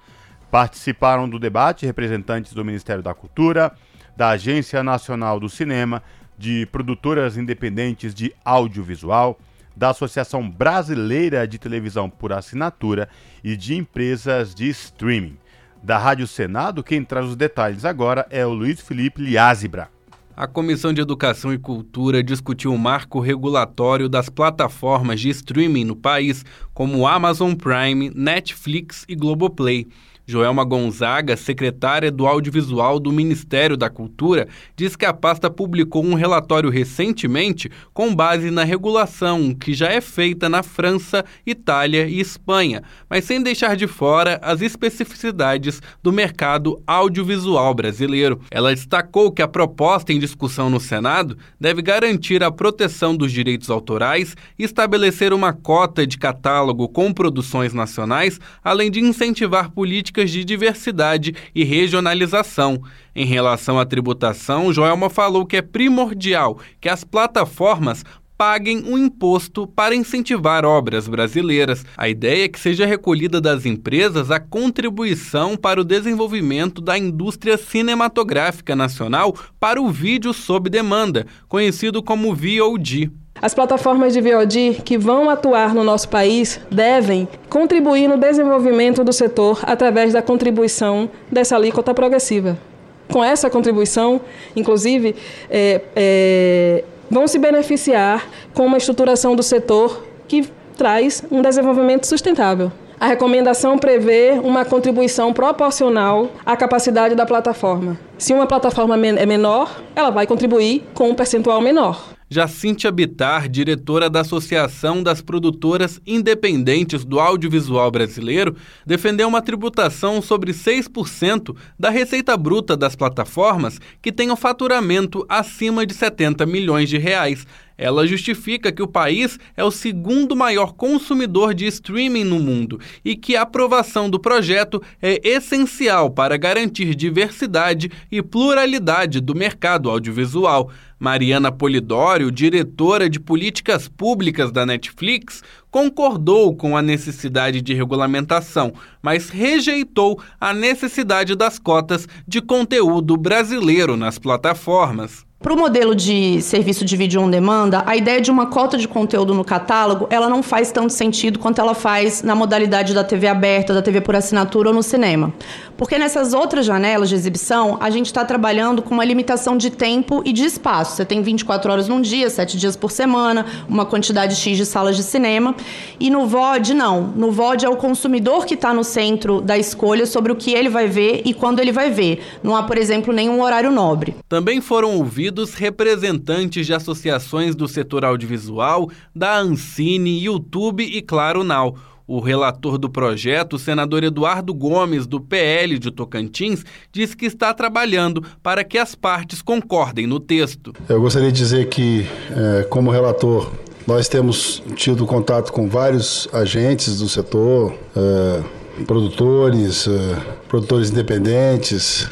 [0.51, 3.73] Participaram do debate representantes do Ministério da Cultura,
[4.17, 6.03] da Agência Nacional do Cinema,
[6.39, 9.39] de produtoras independentes de audiovisual,
[9.77, 13.09] da Associação Brasileira de Televisão por Assinatura
[13.45, 15.37] e de empresas de streaming.
[15.83, 19.89] Da Rádio Senado, quem traz os detalhes agora é o Luiz Felipe Liázebra.
[20.37, 25.97] A Comissão de Educação e Cultura discutiu o marco regulatório das plataformas de streaming no
[25.97, 29.89] país, como Amazon Prime, Netflix e Globoplay.
[30.31, 34.47] Joelma Gonzaga, secretária do Audiovisual do Ministério da Cultura,
[34.77, 40.03] diz que a pasta publicou um relatório recentemente com base na regulação que já é
[40.03, 46.79] feita na França, Itália e Espanha, mas sem deixar de fora as especificidades do mercado
[46.87, 48.43] audiovisual brasileiro.
[48.51, 53.71] Ela destacou que a proposta em discussão no Senado deve garantir a proteção dos direitos
[53.71, 60.31] autorais e estabelecer uma cota de catálogo com produções nacionais, além de incentivar políticas políticas
[60.31, 62.83] de diversidade e regionalização.
[63.15, 68.05] Em relação à tributação, Joelma falou que é primordial que as plataformas
[68.37, 71.85] paguem um imposto para incentivar obras brasileiras.
[71.97, 77.57] A ideia é que seja recolhida das empresas a contribuição para o desenvolvimento da indústria
[77.57, 83.11] cinematográfica nacional para o vídeo sob demanda, conhecido como VOD.
[83.41, 89.13] As plataformas de VOD que vão atuar no nosso país devem contribuir no desenvolvimento do
[89.13, 92.59] setor através da contribuição dessa alíquota progressiva.
[93.11, 94.21] Com essa contribuição,
[94.57, 95.15] inclusive,
[95.49, 102.73] é, é, vão se beneficiar com uma estruturação do setor que traz um desenvolvimento sustentável.
[103.01, 107.97] A recomendação prevê uma contribuição proporcional à capacidade da plataforma.
[108.19, 112.18] Se uma plataforma é menor, ela vai contribuir com um percentual menor.
[112.31, 120.53] Jacíntia Bitar, diretora da Associação das Produtoras Independentes do Audiovisual Brasileiro, defendeu uma tributação sobre
[120.53, 127.47] 6% da receita bruta das plataformas que tenham faturamento acima de 70 milhões de reais.
[127.79, 133.15] Ela justifica que o país é o segundo maior consumidor de streaming no mundo e
[133.15, 140.73] que a aprovação do projeto é essencial para garantir diversidade e pluralidade do mercado audiovisual.
[140.99, 149.31] Mariana Polidório, diretora de políticas públicas da Netflix, concordou com a necessidade de regulamentação, mas
[149.31, 155.28] rejeitou a necessidade das cotas de conteúdo brasileiro nas plataformas.
[155.41, 158.89] Para o modelo de serviço de vídeo on demanda, a ideia de uma cota de
[158.89, 163.29] conteúdo no catálogo, ela não faz tanto sentido quanto ela faz na modalidade da TV
[163.29, 165.33] aberta, da TV por assinatura ou no cinema.
[165.77, 170.23] Porque nessas outras janelas de exibição, a gente está trabalhando com uma limitação de tempo
[170.25, 170.97] e de espaço.
[170.97, 174.97] Você tem 24 horas num dia, 7 dias por semana, uma quantidade X de salas
[174.97, 175.55] de cinema.
[176.01, 177.13] E no VOD, não.
[177.15, 180.69] No VOD é o consumidor que está no centro da escolha sobre o que ele
[180.69, 182.25] vai ver e quando ele vai ver.
[182.43, 184.17] Não há, por exemplo, nenhum horário nobre.
[184.29, 191.45] Também foram ouvidos ouvidos representantes de associações do setor audiovisual, da Ancine, YouTube e Claro
[191.45, 191.77] Now.
[192.07, 197.53] O relator do projeto, o senador Eduardo Gomes, do PL de Tocantins, disse que está
[197.53, 200.73] trabalhando para que as partes concordem no texto.
[200.89, 203.53] Eu gostaria de dizer que, é, como relator,
[203.87, 208.43] nós temos tido contato com vários agentes do setor, é,
[208.87, 210.17] produtores, é,
[210.49, 212.09] produtores independentes,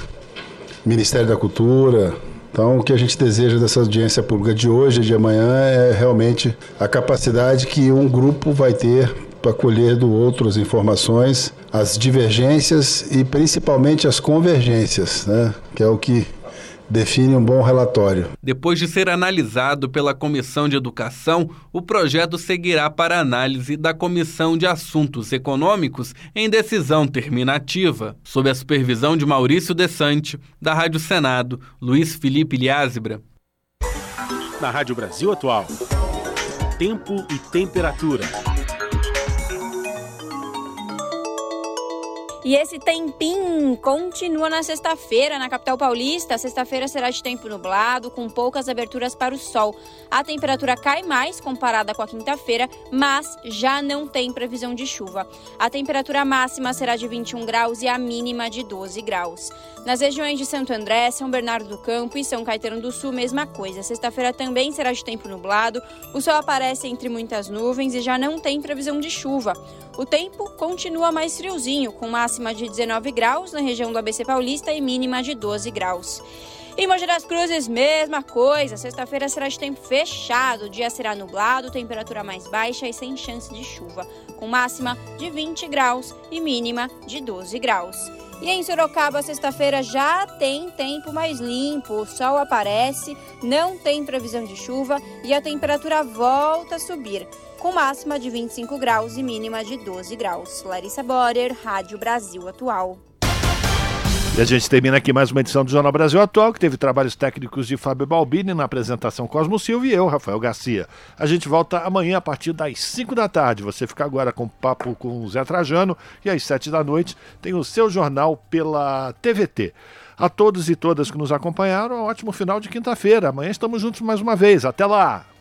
[0.84, 2.14] Ministério da Cultura,
[2.56, 5.92] então, o que a gente deseja dessa audiência pública de hoje e de amanhã é
[5.92, 11.98] realmente a capacidade que um grupo vai ter para colher do outro as informações, as
[11.98, 15.54] divergências e principalmente as convergências, né?
[15.74, 16.26] que é o que
[16.88, 18.30] define um bom relatório.
[18.42, 24.56] Depois de ser analisado pela Comissão de Educação, o projeto seguirá para análise da Comissão
[24.56, 31.60] de Assuntos Econômicos em decisão terminativa, sob a supervisão de Maurício Desante, da Rádio Senado,
[31.80, 33.20] Luiz Felipe Liázebra.
[34.60, 35.66] Na Rádio Brasil Atual,
[36.78, 38.24] tempo e temperatura.
[42.47, 46.39] E esse tempinho continua na sexta-feira, na capital paulista.
[46.39, 49.74] Sexta-feira será de tempo nublado, com poucas aberturas para o sol.
[50.09, 55.28] A temperatura cai mais comparada com a quinta-feira, mas já não tem previsão de chuva.
[55.59, 59.51] A temperatura máxima será de 21 graus e a mínima de 12 graus.
[59.86, 63.46] Nas regiões de Santo André, São Bernardo do Campo e São Caetano do Sul, mesma
[63.46, 63.84] coisa.
[63.84, 65.80] Sexta-feira também será de tempo nublado,
[66.12, 69.52] o sol aparece entre muitas nuvens e já não tem previsão de chuva.
[69.96, 74.72] O tempo continua mais friozinho, com máxima de 19 graus na região do ABC Paulista
[74.72, 76.20] e mínima de 12 graus.
[76.76, 78.76] Em Mogi das Cruzes, mesma coisa.
[78.76, 83.54] Sexta-feira será de tempo fechado, o dia será nublado, temperatura mais baixa e sem chance
[83.54, 84.04] de chuva,
[84.36, 88.25] com máxima de 20 graus e mínima de 12 graus.
[88.40, 94.44] E em Sorocaba, sexta-feira já tem tempo mais limpo, o sol aparece, não tem previsão
[94.44, 97.26] de chuva e a temperatura volta a subir
[97.58, 100.62] com máxima de 25 graus e mínima de 12 graus.
[100.62, 102.98] Larissa Borer, Rádio Brasil Atual.
[104.36, 107.16] E a gente termina aqui mais uma edição do Jornal Brasil Atual, que teve trabalhos
[107.16, 110.86] técnicos de Fábio Balbini na apresentação Cosmo Silva e eu, Rafael Garcia.
[111.18, 113.62] A gente volta amanhã a partir das 5 da tarde.
[113.62, 117.54] Você fica agora com papo com o Zé Trajano e às 7 da noite tem
[117.54, 119.72] o seu jornal pela TVT.
[120.18, 123.30] A todos e todas que nos acompanharam, um ótimo final de quinta-feira.
[123.30, 124.66] Amanhã estamos juntos mais uma vez.
[124.66, 125.26] Até lá!